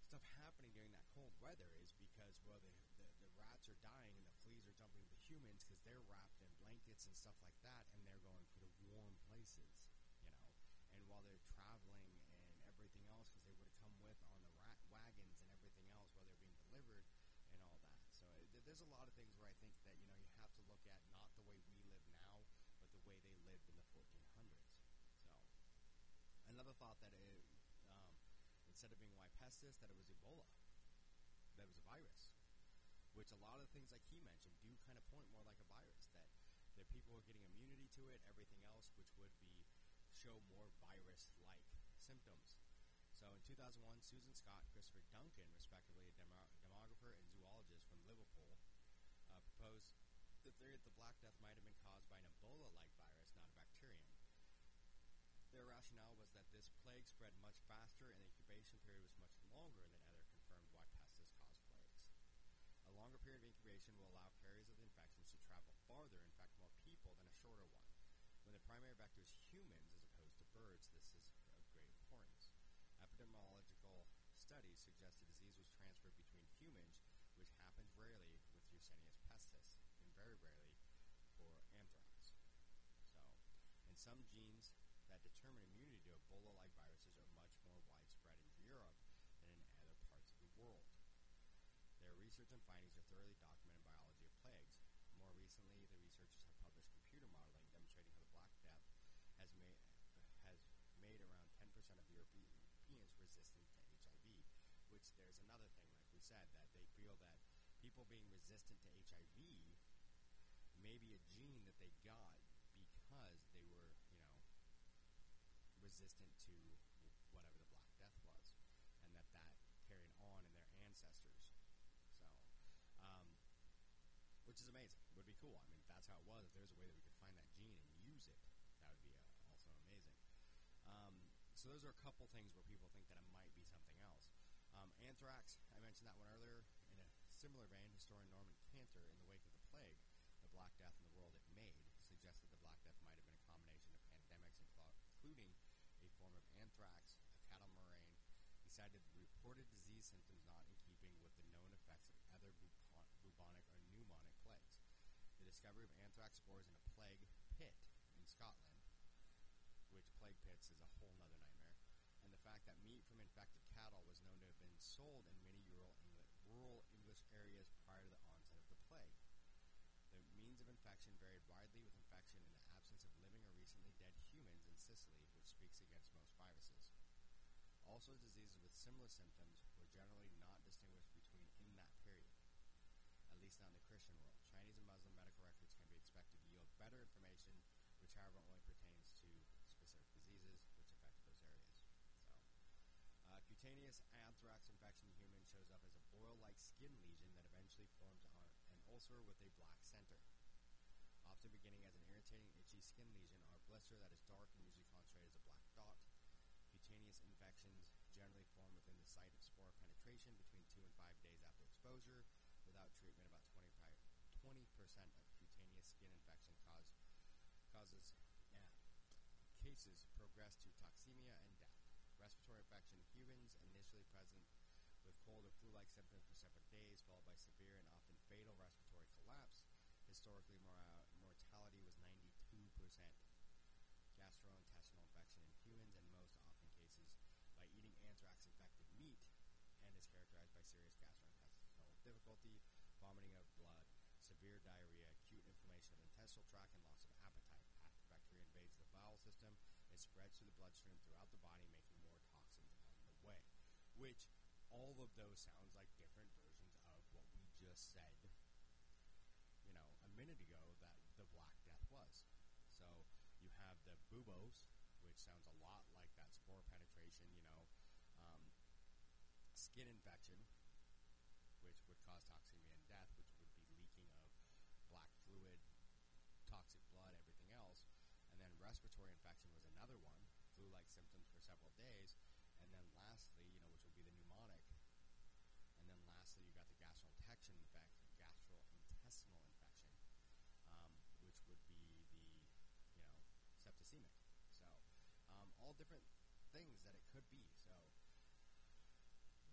[0.03, 4.11] stuff happening during that cold weather is because well the the, the rats are dying
[4.11, 7.55] and the fleas are jumping the humans because they're wrapped in blankets and stuff like
[7.61, 9.13] that, and they're going for the warm
[9.53, 10.45] places, you know.
[10.93, 14.53] And while they're traveling and everything else, because they would have come with on the
[14.61, 17.81] rat wagons and everything else while they're being delivered and all that.
[18.13, 20.53] So it, there's a lot of things where I think that you know you have
[20.59, 22.45] to look at not the way we live now, but
[22.93, 24.77] the way they lived in the 1400s.
[26.45, 27.41] So another thought that it,
[27.89, 28.05] um,
[28.69, 30.45] instead of being Y pestis, that it was Ebola,
[31.57, 32.29] that it was a virus,
[33.17, 35.57] which a lot of the things like he mentioned do kind of point more like
[35.57, 35.88] a virus.
[36.79, 39.51] That people are getting immunity to it, everything else, which would be
[40.15, 41.67] show more virus-like
[41.99, 42.55] symptoms.
[43.19, 48.55] So in 2001, Susan Scott, Christopher Duncan, respectively a demo- demographer and zoologist from Liverpool,
[49.35, 49.91] uh, proposed
[50.47, 53.43] the theory that the Black Death might have been caused by an Ebola-like virus, not
[53.43, 54.07] a bacterium.
[55.51, 59.35] Their rationale was that this plague spread much faster and the incubation period was much
[59.51, 61.83] longer than other confirmed Y pestis caused plagues.
[62.87, 66.55] A longer period of incubation will allow carriers of the infections to travel farther, infect
[66.59, 67.89] more people, than a shorter one.
[68.45, 72.53] When the primary vector is humans as opposed to birds, this is of great importance.
[73.01, 74.05] Epidemiological
[74.37, 77.01] studies suggest the disease was transferred between humans,
[77.41, 80.85] which happens rarely with Yersinia pestis, and very rarely
[81.41, 82.29] for anthrax.
[82.29, 84.69] So, and some genes
[85.09, 88.93] that determine immunity to Ebola-like viruses are much more widespread in Europe
[89.49, 90.85] than in other parts of the world.
[92.05, 94.77] Their research and findings are thoroughly documented in Biology of Plagues.
[95.17, 98.85] More recently, the researchers have published computer modeling demonstrating how the Black Death
[99.39, 99.75] has made
[100.47, 100.59] has
[101.03, 101.67] made around 10%
[101.99, 102.55] of Europeans
[102.87, 103.31] resistant
[104.23, 104.29] to
[104.87, 104.98] HIV.
[105.09, 107.33] Which there's another thing, like we said, that they feel that
[107.81, 109.41] people being resistant to HIV
[110.85, 112.29] may be a gene that they got
[112.93, 114.37] because they were, you know,
[115.81, 116.53] resistant to
[117.33, 118.53] whatever the Black Death was,
[119.01, 119.49] and that that
[119.89, 121.49] carried on in their ancestors.
[122.21, 122.29] So,
[123.01, 123.25] um,
[124.45, 125.01] which is amazing.
[125.17, 125.57] Would be cool.
[125.57, 127.33] I mean, if that's how it was, if there's a way that we could find
[127.33, 130.15] that gene and use it, that would be uh, also amazing.
[130.85, 131.15] Um,
[131.57, 134.31] so those are a couple things where people think that it might be something else.
[134.79, 136.61] Um, anthrax, I mentioned that one earlier.
[136.93, 139.97] In a similar vein, historian Norman Cantor, in the wake of the plague,
[140.45, 141.73] the Black Death and the world it made,
[142.05, 144.69] suggested the Black Death might have been a combination of pandemics,
[145.01, 145.49] including
[146.05, 148.05] a form of anthrax, a cattle murrain.
[148.61, 152.53] He cited reported disease symptoms not in keeping with the known effects of other
[153.25, 154.93] bubonic or pneumonic plagues.
[155.41, 157.25] The discovery of anthrax spores in a plague
[157.57, 157.73] pit
[158.13, 158.77] in Scotland,
[159.89, 161.73] which plague pits is a whole other nightmare,
[162.21, 163.65] and the fact that meat from infected
[164.81, 169.19] sold in many rural, Engli- rural English areas prior to the onset of the plague.
[170.31, 173.91] The means of infection varied widely, with infection in the absence of living or recently
[173.99, 176.95] dead humans in Sicily, which speaks against most viruses.
[177.89, 182.29] Also, diseases with similar symptoms were generally not distinguished between in that period,
[183.33, 184.39] at least not in the Christian world.
[184.45, 187.57] Chinese and Muslim medical records can be expected to yield better information,
[187.99, 191.73] which, however, only pertains to specific diseases which affected those areas.
[193.19, 197.43] So, uh, cutaneous anthrax infection in humans shows up as a boil-like skin lesion that
[197.51, 198.23] eventually forms
[198.63, 200.15] on an ulcer with a black center.
[201.27, 205.03] Often beginning as an irritating, itchy skin lesion or blister that is dark and usually
[205.11, 206.23] concentrated as a black dot.
[206.71, 211.43] Cutaneous infections generally form within the site of spore penetration between two and five days
[211.43, 212.23] after exposure.
[212.63, 213.75] Without treatment, about 25,
[214.39, 214.71] 20%
[215.19, 216.95] of cutaneous skin infection cause,
[217.67, 218.15] causes
[218.55, 218.71] yeah,
[219.59, 221.58] cases progress to toxemia and.
[222.19, 224.43] Respiratory infection in humans initially present
[225.07, 229.07] with cold or flu-like symptoms for several days, followed by severe and often fatal respiratory
[229.23, 229.63] collapse.
[230.03, 230.83] Historically, mor-
[231.23, 233.07] mortality was 92%.
[234.19, 237.15] Gastrointestinal infection in humans, and most often cases
[237.55, 239.23] by eating anthrax-infected meat,
[239.79, 241.63] and is characterized by serious gastrointestinal
[242.03, 242.59] difficulty,
[242.99, 243.79] vomiting of blood,
[244.19, 247.71] severe diarrhea, acute inflammation of the intestinal tract, and loss of appetite.
[247.87, 249.55] After bacteria invades the bowel system,
[249.89, 253.37] it spreads through the bloodstream throughout the body, making more toxins on the way.
[254.01, 254.33] Which
[254.73, 258.17] all of those sounds like different versions of what we just said,
[259.65, 262.25] you know, a minute ago that the Black Death was.
[262.73, 262.85] So
[263.41, 264.65] you have the buboes,
[265.05, 267.69] which sounds a lot like that spore penetration, you know,
[268.17, 268.41] um,
[269.53, 270.39] skin infection,
[271.61, 274.31] which would cause toxemia and death, which would be leaking of
[274.89, 275.59] black fluid,
[276.47, 277.85] toxic blood, everything else.
[278.31, 280.17] And then respiratory infection was another one,
[280.55, 282.15] flu-like symptoms for several days.
[295.69, 296.01] all different
[296.49, 297.45] things that it could be.
[297.53, 297.69] So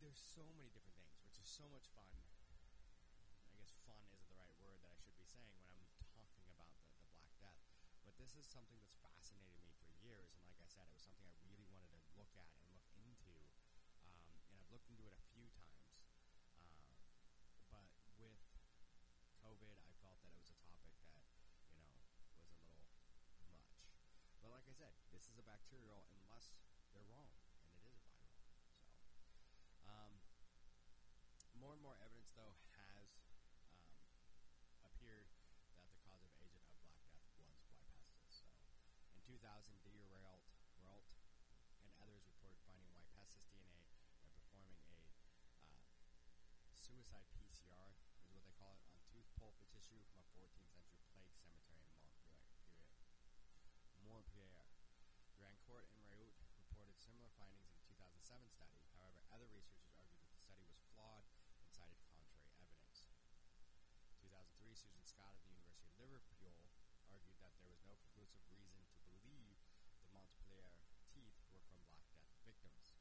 [0.01, 2.09] there's so many different things, which is so much fun.
[3.53, 6.49] I guess fun isn't the right word that I should be saying when I'm talking
[6.57, 7.61] about the, the Black Death.
[8.09, 11.05] But this is something that's fascinated me for years, and like I said, it was
[11.05, 13.37] something I really wanted to look at and look into.
[14.09, 15.36] Um, and I've looked into it a few
[24.57, 26.57] like I said, this is a bacterial unless
[26.97, 27.29] they're wrong,
[27.61, 28.41] and it is a viral.
[28.65, 28.81] So,
[29.85, 30.17] um,
[31.61, 33.21] more and more evidence, though, has
[33.69, 33.85] um,
[34.81, 35.29] appeared
[35.77, 37.05] that the causative agent of Black
[37.37, 37.85] Death was Y.
[38.01, 38.49] pestis.
[38.49, 38.49] So,
[39.13, 39.45] in 2000,
[39.85, 40.49] Didier Raoult,
[40.81, 41.05] Raoult
[41.85, 43.05] and others reported finding Y.
[43.13, 43.85] pestis DNA
[44.25, 45.05] by performing a
[45.69, 45.85] uh,
[46.73, 47.93] suicide PCR,
[48.25, 51.85] is what they call it, on tooth pulp tissue from a 14th century plague cemetery
[51.85, 52.57] in Montpellier.
[54.07, 54.65] Montpellier.
[55.35, 58.79] Drancourt and Raoult reported similar findings in a 2007 study.
[58.95, 61.27] However, other researchers argued that the study was flawed
[61.59, 63.11] and cited contrary evidence.
[64.23, 66.57] In 2003, Susan Scott of the University of Liverpool
[67.11, 69.59] argued that there was no conclusive reason to believe
[70.03, 70.79] the Montpellier
[71.11, 72.95] teeth were from Black Death victims.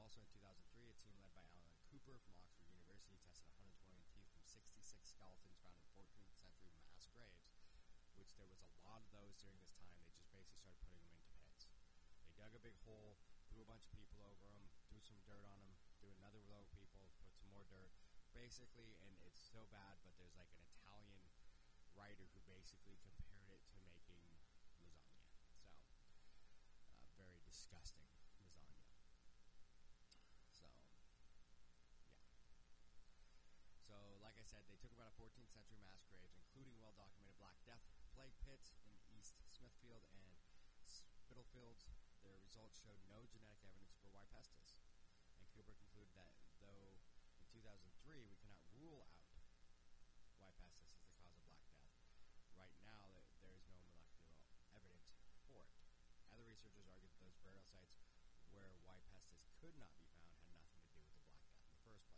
[0.00, 4.30] Also in 2003, a team led by Alan Cooper from Oxford University tested 120 teeth
[4.32, 7.52] from 66 skeletons found in 14th century mass graves,
[8.16, 9.94] which there was a lot of those during this time.
[10.02, 10.09] They
[10.40, 11.68] basically started putting them into pits.
[12.24, 13.20] They dug a big hole,
[13.52, 16.64] threw a bunch of people over them, threw some dirt on them, threw another load
[16.64, 17.92] of people, put some more dirt.
[18.32, 21.28] Basically, and it's so bad, but there's like an Italian
[21.92, 24.96] writer who basically compared it to making lasagna.
[25.60, 25.60] So,
[26.88, 28.72] uh, very disgusting lasagna.
[30.56, 32.32] So, yeah.
[33.76, 37.36] So, like I said, they took about a 14th century mass graves, including well documented
[37.36, 37.84] Black Death
[38.16, 38.99] plague pits in
[39.60, 40.40] Smithfield and
[40.88, 41.84] Spitalfields.
[42.24, 44.24] Their results showed no genetic evidence for Y.
[44.32, 44.80] pestis.
[45.36, 46.32] And Cooper concluded that
[46.64, 46.96] though
[47.36, 49.20] in 2003 we cannot rule out
[50.40, 50.48] Y.
[50.56, 51.92] pestis as the cause of Black Death,
[52.56, 54.32] right now there, is no molecular
[54.72, 55.12] evidence
[55.44, 55.76] for it.
[56.32, 58.00] Other researchers argued that those burial sites
[58.56, 58.96] where Y.
[59.12, 61.60] pestis could not be found had nothing to do with the Black Death in the
[61.60, 62.08] first place.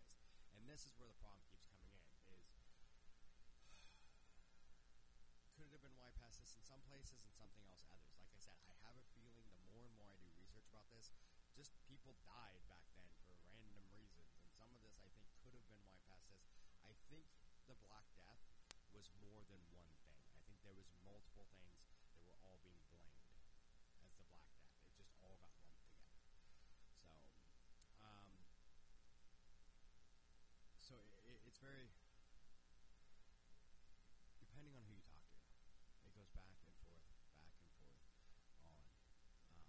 [0.55, 2.03] And this is where the problem keeps coming in:
[5.62, 6.13] is could have been Y.
[6.21, 8.13] pestis in some places and something else others?
[8.21, 10.85] Like I said, I have a feeling the more and more I do research about
[10.93, 11.09] this,
[11.57, 15.57] just people died back then for random reasons, and some of this I think could
[15.57, 15.97] have been Y.
[16.05, 16.45] pestis.
[16.85, 17.25] I think
[17.65, 18.45] the Black Death
[18.93, 20.21] was more than one thing.
[20.37, 23.25] I think there was multiple things that were all being blamed
[24.05, 24.77] as the Black Death.
[24.85, 26.37] It just all got lumped together.
[27.01, 27.09] So,
[28.05, 28.29] um,
[30.85, 31.97] so it, it's very
[34.37, 35.12] depending on who you talk
[36.35, 37.05] back and forth,
[37.37, 37.93] back and forth
[38.65, 38.81] on
[39.53, 39.69] um,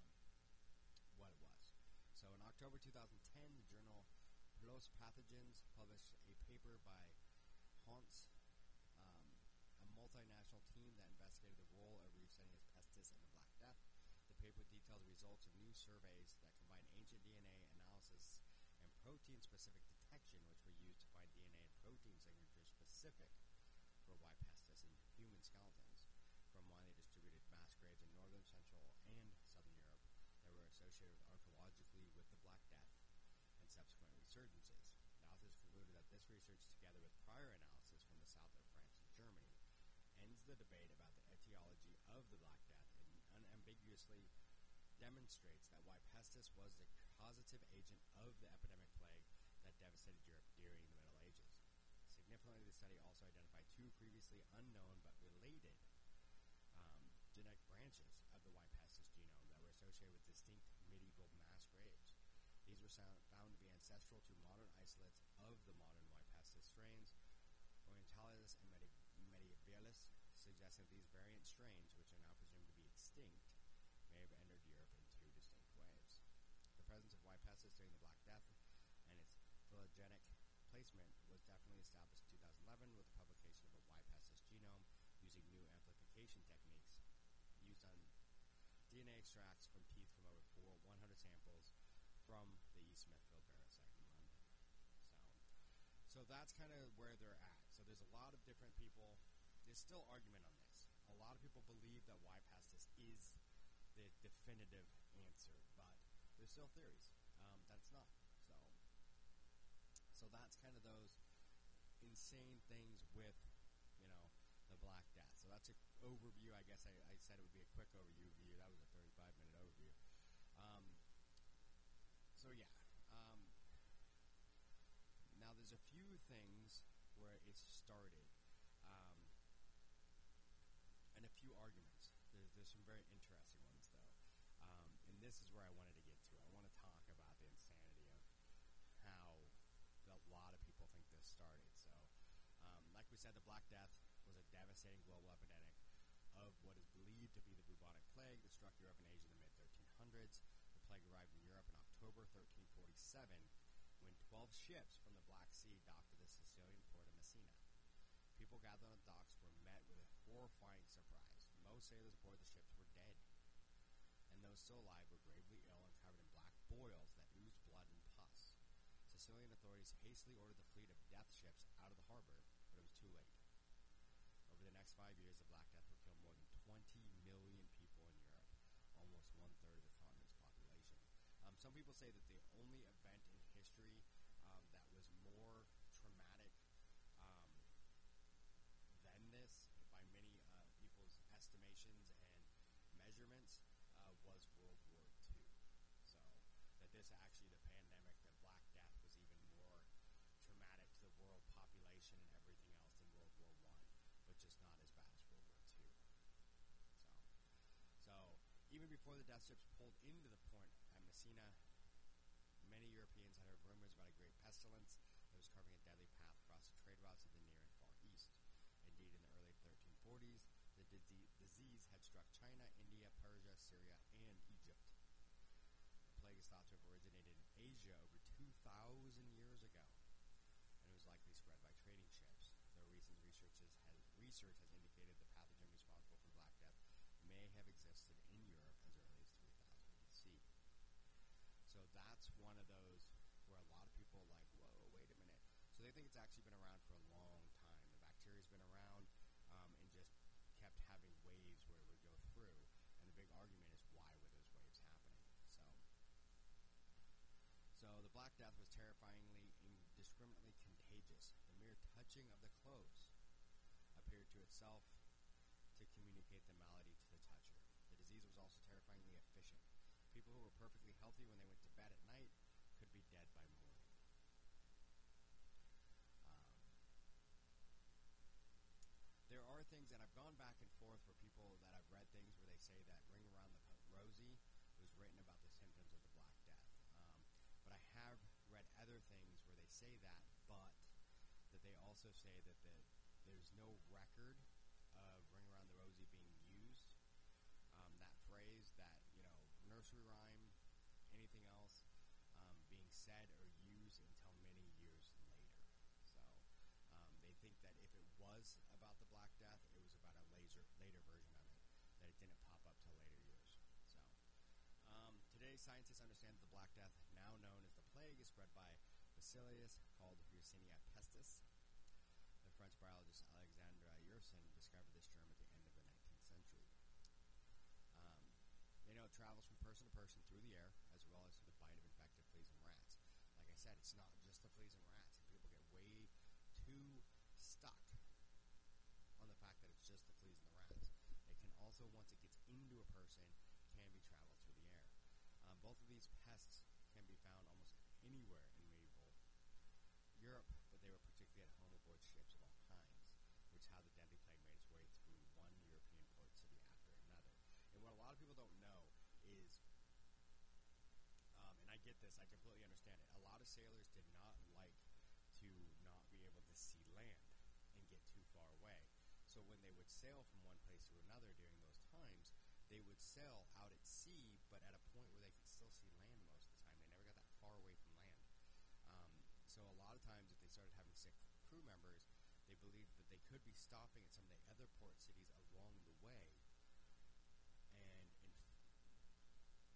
[1.20, 1.68] what it was.
[2.16, 3.12] So in October 2010,
[3.60, 4.08] the journal
[4.64, 7.04] PLoS Pathogens published a paper by
[7.84, 8.24] Hans,
[9.04, 9.28] um,
[9.84, 13.80] a multinational team that investigated the role of Yersinia pestis in the Black Death.
[14.32, 18.40] The paper detailed the results of new surveys that combine ancient DNA analysis
[18.80, 23.28] and protein-specific detection, which were used to find DNA and protein signatures specific
[24.08, 24.32] for Y.
[24.40, 26.08] pestis in human skeletons
[26.52, 28.64] from widely distributed mass graves in northern,
[29.04, 32.94] central, and southern Europe that were associated archaeologically with the Black Death
[33.58, 34.94] and subsequent resurgences.
[35.26, 39.10] Authors concluded that this research, together with prior analysis from the south of France and
[39.10, 39.50] Germany,
[40.22, 42.54] ends the debate about the etiology of the Black Death
[43.34, 44.30] and unambiguously
[45.02, 45.98] demonstrates that Y.
[46.14, 46.86] pestis was the
[47.18, 49.26] causative agent of the epidemic plague
[49.66, 51.58] that devastated Europe during the Middle Ages.
[52.14, 55.74] Significantly, the study also identified two previously unknown but related
[56.78, 58.66] um, genetic branches of the Y.
[58.78, 60.83] pestis genome that were associated with distinct.
[62.92, 65.32] Sound, found to be ancestral to modern isolates of
[65.88, 67.16] the modern pestis strains,
[67.88, 68.92] Orientalis and Medi-
[69.24, 70.04] Medievalis,
[70.36, 73.40] suggesting these variant strains, which are now presumed to be extinct,
[74.12, 76.28] may have entered Europe in two distinct waves.
[76.76, 78.68] The presence of pestis during the Black Death
[79.08, 79.32] and its
[79.72, 80.20] phylogenetic
[80.68, 84.84] placement was definitely established in 2011 with the publication of a pestis genome
[85.24, 87.00] using new amplification techniques
[87.64, 88.04] used on
[88.92, 91.74] DNA extracts from teeth from over four, 100 samples
[92.28, 94.44] from the East Smithfield burial site in London.
[96.14, 97.58] So, that's kind of where they're at.
[97.74, 99.18] So there's a lot of different people.
[99.66, 100.86] There's still argument on this.
[101.10, 102.38] A lot of people believe that Y.
[102.46, 103.34] pestis is
[103.98, 104.86] the definitive
[105.18, 105.90] answer, but
[106.38, 107.10] there's still theories
[107.42, 108.14] um, that it's not.
[109.90, 111.18] So, so that's kind of those
[112.06, 113.38] insane things with,
[114.06, 114.30] you know,
[114.70, 115.34] the Black Death.
[115.42, 116.54] So that's an overview.
[116.54, 118.54] I guess I, I said it would be a quick overview.
[118.62, 119.92] That was a 35 minute overview.
[120.62, 120.86] Um,
[122.38, 122.70] so yeah,
[127.24, 128.28] where it started.
[128.92, 129.16] Um,
[131.16, 132.12] and a few arguments.
[132.36, 134.04] There's, there's some very interesting ones, though.
[134.68, 136.36] Um, and this is where I wanted to get to.
[136.44, 138.28] I want to talk about the insanity of
[139.08, 139.48] how
[140.10, 141.72] a lot of people think this started.
[141.80, 141.96] So,
[142.68, 143.96] um, like we said, the Black Death
[144.28, 145.80] was a devastating global epidemic
[146.36, 149.40] of what is believed to be the bubonic plague that struck Europe and Asia in
[149.40, 150.44] the mid 1300s.
[150.76, 153.32] The plague arrived in Europe in October 1347
[154.04, 155.03] when 12 ships
[155.64, 157.56] Sea the Sicilian port of Messina.
[158.36, 161.48] People gathered on the docks were met with a horrifying surprise.
[161.64, 163.16] Most sailors aboard the ships were dead,
[164.36, 167.88] and those still alive were gravely ill and covered in black boils that oozed blood
[167.96, 168.60] and pus.
[169.08, 172.84] Sicilian authorities hastily ordered the fleet of death ships out of the harbor, but it
[172.84, 173.40] was too late.
[174.60, 178.04] Over the next five years, the Black Death would kill more than 20 million people
[178.12, 178.52] in Europe,
[179.00, 180.92] almost one third of the continent's population.
[181.48, 184.04] Um, some people say that the only event in history
[184.44, 186.40] um, that was more traumatic
[187.24, 187.44] um,
[189.06, 189.68] than this,
[190.00, 192.20] by many uh, people's estimations
[192.92, 193.64] and measurements,
[194.08, 195.36] uh, was World War II.
[196.92, 199.84] So this actually, the pandemic, the Black Death, was even more
[200.40, 203.84] traumatic to the world population and everything else than World War One,
[204.24, 206.00] but just not as bad as World War Two.
[208.04, 208.16] So,
[208.56, 211.52] so even before the death ships pulled into the port at Messina,
[212.72, 214.96] many Europeans had heard rumors about a great pestilence
[215.28, 218.00] that was carving a deadly path across the trade routes of the Near and Far
[218.08, 218.32] East.
[218.88, 220.88] Indeed, in the early 1340s, the
[221.38, 224.82] disease had struck China, India, Persia, Syria, and Egypt.
[226.08, 229.84] The plague is thought to have originated in Asia over 2,000 years ago,
[230.80, 232.56] and it was likely spread by trading ships.
[232.72, 233.76] Though recent researches has,
[234.24, 236.72] research has indicated the pathogen responsible for Black Death
[237.28, 240.40] may have existed in Europe as early as 3000 BC.
[241.68, 243.04] So that's one of those
[243.52, 245.44] where a lot of people are like, whoa, wait a minute.
[245.76, 247.76] So they think it's actually been around for a long time.
[248.00, 249.12] The bacteria's been around
[249.52, 250.16] um, and just
[250.56, 252.56] kept having waves where it would go through.
[253.04, 255.28] And the big argument is why were those waves happening?
[255.52, 255.68] So,
[257.84, 261.36] so the Black Death was terrifyingly, indiscriminately contagious.
[261.52, 263.12] The mere touching of the clothes
[264.00, 264.80] appeared to itself
[265.76, 267.52] to communicate the malady to the toucher.
[267.92, 269.60] The disease was also terrifyingly efficient.
[270.16, 272.32] People who were perfectly healthy when they went to bed at night
[272.80, 273.92] could be dead by morning.
[276.24, 276.48] Um,
[279.28, 282.40] there are things, and I've gone back and forth for people that I've read things
[282.40, 284.40] where they say that Ring Around the Rosie
[284.80, 286.72] was written about the symptoms of the Black Death.
[287.04, 287.28] Um,
[287.68, 288.20] but I have
[288.54, 290.70] read other things where they say that, but
[291.50, 292.74] that they also say that the,
[293.30, 294.42] there's no record
[294.98, 296.90] of Ring Around the Rosie being used.
[297.70, 299.38] Um, that phrase, that, you know,
[299.70, 300.58] nursery rhyme,
[301.14, 301.86] anything else,
[302.34, 305.54] um, being said or used until many years later.
[306.02, 306.18] So
[306.98, 310.26] um, they think that if it was about the Black Death, it was about a
[310.34, 311.62] laser, later version of it,
[312.02, 313.54] that it didn't pop up till later years.
[314.82, 318.34] So um, today, scientists understand that the Black Death, now known as the plague, is
[318.34, 318.82] spread by
[319.14, 321.38] bacillus called Yersinia pestis.
[322.74, 326.42] French biologist Alexandre Yersin discovered this germ at the end of the 19th century.
[327.94, 328.18] Um,
[328.90, 331.54] they know it travels from person to person through the air, as well as through
[331.54, 332.98] the bite of infected fleas and rats.
[333.38, 335.14] Like I said, it's not just the fleas and rats.
[335.30, 336.10] People get way
[336.66, 336.98] too
[337.38, 337.78] stuck
[339.22, 340.98] on the fact that it's just the fleas and the rats.
[341.46, 343.22] It can also, once it gets into a person,
[343.70, 344.90] can be traveled through the air.
[345.46, 349.14] Um, both of these pests can be found almost anywhere in medieval
[350.24, 352.96] Europe, but they were particularly at home aboard ships of all kinds,
[353.44, 357.04] which is how the deadly plague made its way through one European port city after
[357.04, 357.36] another.
[357.76, 358.88] And what a lot of people don't know
[359.28, 359.60] is,
[361.44, 363.12] um, and I get this, I completely understand it.
[363.20, 364.82] A lot of sailors did not like
[365.38, 365.46] to
[365.86, 367.22] not be able to see land
[367.78, 368.82] and get too far away.
[369.30, 372.34] So when they would sail from one place to another during those times,
[372.74, 375.94] they would sail out at sea, but at a point where they could still see
[376.02, 376.82] land most of the time.
[376.82, 378.26] They never got that far away from land.
[378.90, 381.14] Um, so a lot of times, if they started having sick
[381.46, 382.10] crew members,
[382.50, 385.78] they believed that they could be stopping at some of the other port cities along
[385.86, 386.34] the way
[387.70, 388.66] and inf-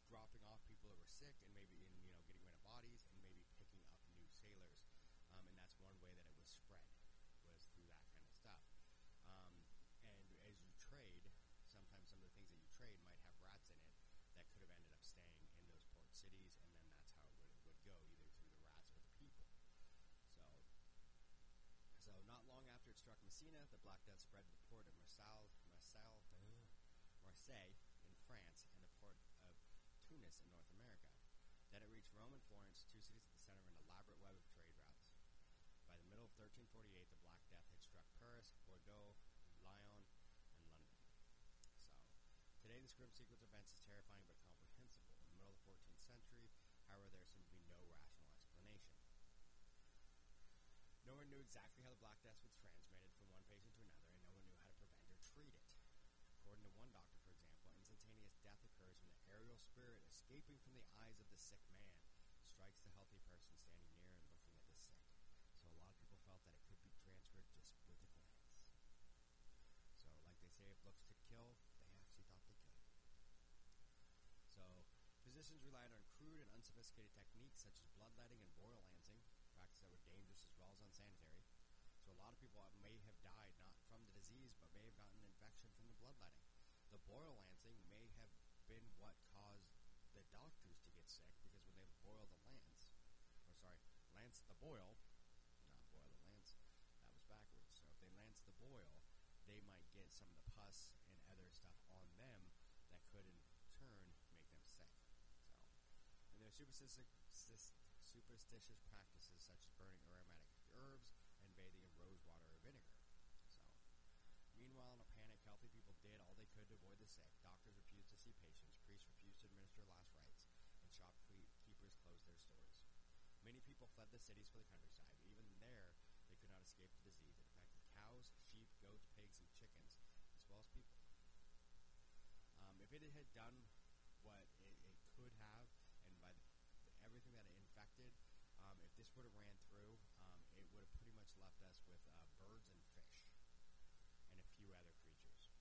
[0.09, 3.05] dropping off people that were sick and maybe in, you know getting rid of bodies
[3.05, 4.81] and maybe picking up new sailors.
[5.29, 6.87] Um, and that's one way that it was spread
[7.51, 8.63] was through that kind of stuff.
[9.27, 9.51] Um,
[10.07, 11.27] and as you trade,
[11.67, 13.91] sometimes some of the things that you trade might have rats in it
[14.39, 17.35] that could have ended up staying in those port cities, and then that's how it
[17.35, 17.99] would, would go,
[18.95, 20.23] either through the rats or the people.
[20.31, 20.43] So,
[22.01, 24.91] so not long after it struck Messina, the Black Death spread to the port of
[24.99, 26.19] Marseille, Marseille,
[27.23, 27.73] Marseille
[28.11, 29.15] in France, and the port
[29.47, 29.55] of
[30.03, 31.07] Tunis in North America.
[31.71, 34.35] Then it reached Rome and Florence, two cities at the center of an elaborate web
[34.35, 35.07] of trade routes.
[35.87, 39.15] By the middle of 1348, the Black Death had struck Paris, Bordeaux,
[39.63, 40.83] Lyon, and London.
[41.63, 41.79] So,
[42.59, 45.15] today this grim sequence of events is terrifying but comprehensible.
[45.23, 46.51] In the middle of the 14th century,
[46.91, 48.99] however, there seemed to be no rational explanation.
[51.27, 53.91] No one knew exactly how the Black Death was transmitted from one patient to another,
[53.99, 55.67] and no one knew how to prevent or treat it.
[56.39, 60.79] According to one doctor, for example, instantaneous death occurs when the aerial spirit escaping from
[60.79, 61.99] the eyes of the sick man
[62.47, 65.03] strikes the healthy person standing near and looking at the sick.
[65.59, 68.47] So a lot of people felt that it could be transferred just with a glance.
[69.99, 72.87] So, like they say, if looks could kill, they actually thought they could.
[74.47, 74.63] So,
[75.27, 79.19] physicians relied on crude and unsophisticated techniques such as bloodletting and boil lancing,
[79.77, 81.49] practices that were as unsanitary.
[82.05, 84.93] So, a lot of people may have died not from the disease, but may have
[84.93, 86.45] gotten an infection from the bloodletting.
[86.93, 88.29] The boil lancing may have
[88.69, 89.73] been what caused
[90.13, 92.93] the doctors to get sick because when they boil the lance,
[93.49, 93.81] or sorry,
[94.13, 95.01] lance the boil,
[95.65, 96.53] not boil the lance,
[97.01, 97.73] that was backwards.
[97.81, 99.01] So if they lance the boil,
[99.49, 102.53] they might get some of the pus and other stuff on them
[102.93, 103.41] that could in
[103.73, 104.93] turn make them sick.
[105.57, 105.73] So,
[106.37, 112.19] and there are superstitious, superstitious practices such as burning aromatic herbs and bathing in rose
[112.27, 112.97] water or vinegar.
[114.43, 117.29] So, meanwhile, in a panic, healthy people did all they could to avoid the sick.
[117.39, 120.43] Doctors refused to see patients, priests refused to administer last rites,
[120.83, 122.43] and shopkeepers closed their stores.
[123.43, 125.15] Many people fled the cities for the countryside.
[125.27, 125.87] Even there,
[126.27, 127.39] they could not escape the disease.
[127.39, 129.99] It affected cows, sheep, goats, pigs, and chickens,
[130.35, 130.99] as well as people.
[132.63, 133.55] Um, if it had done
[134.23, 135.67] what it, it could have,
[136.07, 136.43] and by the,
[137.03, 138.11] everything that it infected,
[138.59, 139.96] um, if this would have ran through,
[140.95, 143.27] pretty much left us with uh, birds and fish
[144.31, 145.51] and a few other creatures.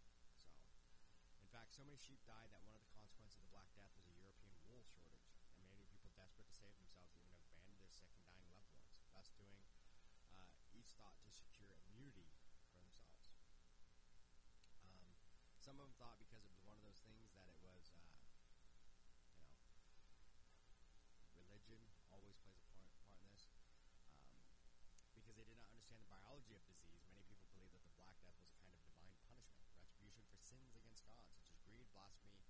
[1.34, 3.70] So, in fact, so many sheep died that one of the consequences of the Black
[3.74, 7.80] Death was a European wool shortage, and many people desperate to save themselves even abandoned
[7.82, 9.62] their sick and dying loved ones, thus doing
[10.30, 12.28] uh, each thought to secure immunity
[12.70, 13.34] for themselves.
[14.84, 15.16] Um,
[15.58, 18.06] some of them thought because it was one of those things that it was, uh,
[21.26, 21.80] you know, religion
[22.12, 23.50] always plays a part, part in this.
[24.06, 24.22] Um,
[25.16, 28.16] because they did not understand the biology of disease, many people believed that the Black
[28.22, 31.88] Death was a kind of divine punishment, retribution for sins against God, such as greed,
[31.90, 32.44] blasphemy,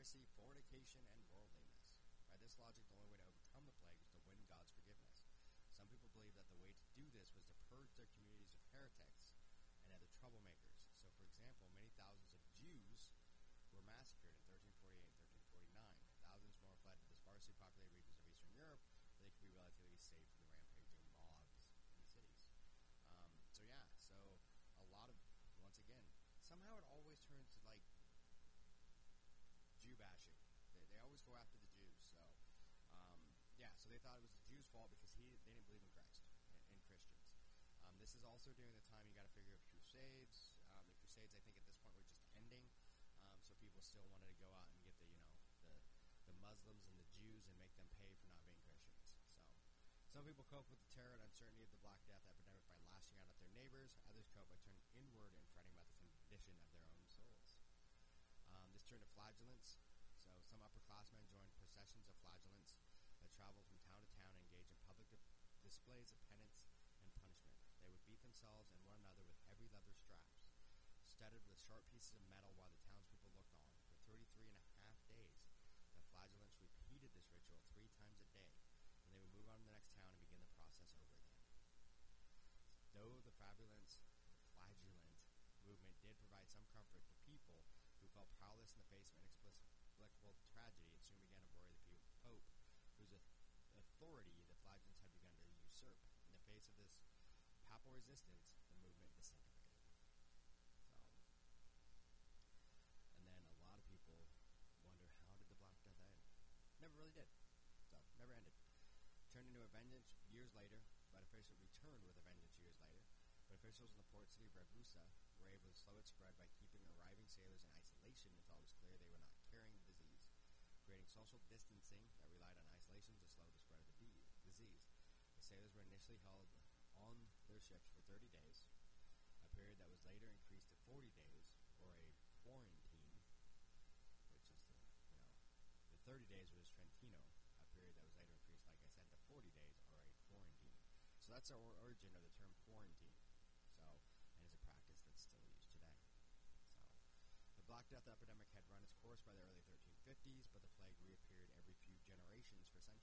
[0.00, 1.84] heresy, fornication, and worldliness.
[2.32, 5.28] By this logic, the only way to overcome the plague was to win God's forgiveness.
[5.76, 8.64] Some people believed that the way to do this was to purge their communities of
[8.72, 9.36] heretics
[9.84, 10.88] and other troublemakers.
[10.96, 13.12] So, for example, many thousands of Jews
[13.76, 15.68] were massacred in 1348 and 1349.
[16.24, 18.80] Thousands more fled to the sparsely populated regions of Eastern Europe,
[19.12, 21.76] where they could be relatively safe from the rampaging mobs in the cities.
[23.20, 24.16] Um, so yeah, so
[24.80, 25.20] a lot of
[25.60, 26.00] once again,
[26.40, 27.84] somehow it always turns to like
[29.90, 30.36] Jew bashing.
[30.38, 30.54] They,
[30.92, 32.02] they always go after the Jews.
[32.10, 32.26] So
[33.06, 33.22] um,
[33.54, 35.94] yeah, so they thought it was the Jews' fault because he they didn't believe in
[35.94, 37.06] Christ and, and Christians.
[37.86, 40.50] Um, this is also during the time you got to figure of Crusades.
[40.74, 42.66] Um, the Crusades, I think, at this point were just ending,
[43.22, 45.14] um, so people still wanted to go out and get the
[45.62, 45.86] you know the
[46.26, 49.22] the Muslims and the Jews and make them pay for not being Christians.
[50.02, 52.74] So some people cope with the terror and uncertainty of the Black Death epidemic by
[52.90, 53.94] lashing out at their neighbors.
[54.10, 57.54] Others cope by turning inward and fretting about the condition of their own souls.
[58.50, 59.78] Um, this turned to flagellants.
[61.90, 62.78] Processions of flagellants
[63.18, 65.26] that traveled from town to town and engaged in public di-
[65.58, 66.62] displays of penance
[67.02, 67.34] and punishment.
[67.82, 70.38] They would beat themselves and one another with heavy leather straps,
[71.02, 73.74] studded with sharp pieces of metal while the townspeople looked on.
[73.90, 75.42] For 33 and a half days,
[75.98, 78.54] the flagellants repeated this ritual three times a day,
[79.02, 81.42] and they would move on to the next town and begin the process over again.
[82.94, 83.98] Though the fabulence,
[84.54, 85.18] flagellant
[85.66, 87.66] movement did provide some comfort to people
[87.98, 91.49] who felt powerless in the face of inexplicable tragedy, it soon began to
[92.30, 92.46] Pope,
[92.94, 93.10] whose
[93.74, 95.98] authority the flagellants had begun to usurp.
[96.22, 96.94] In the face of this
[97.66, 99.82] papal resistance, the movement disintegrated.
[100.54, 100.62] So,
[103.18, 104.22] and then a lot of people
[104.86, 106.22] wonder how did the Black Death end?
[106.78, 107.26] Never really did.
[107.90, 108.54] So, never ended.
[109.34, 113.10] Turned into a vengeance years later, but officially returned with a vengeance years later.
[113.50, 115.02] But officials in the port city of Ragusa
[115.42, 118.78] were able to slow its spread by keeping arriving sailors in isolation until it was
[118.78, 120.30] clear they were not carrying the disease,
[120.86, 122.06] creating social distancing
[123.16, 124.78] isolation to slow the spread of the disease.
[125.36, 126.46] The sailors were initially held
[126.98, 127.16] on
[127.48, 128.62] their ships for 30 days,
[129.42, 131.42] a period that was later increased to 40 days,
[131.82, 133.10] or a quarantine,
[134.38, 134.76] which is the,
[135.10, 135.30] you know,
[135.92, 137.22] the 30 days was Trentino,
[137.58, 140.76] a period that was later increased, like I said, to 40 days, or a quarantine.
[141.24, 143.16] So that's our origin of the term quarantine.
[143.80, 143.88] So,
[144.36, 145.96] and is a practice that's still used today.
[146.12, 150.72] So, the Black Death epidemic had run its course by the early 1350s, but the
[150.76, 152.99] plague reappeared every few generations for centuries.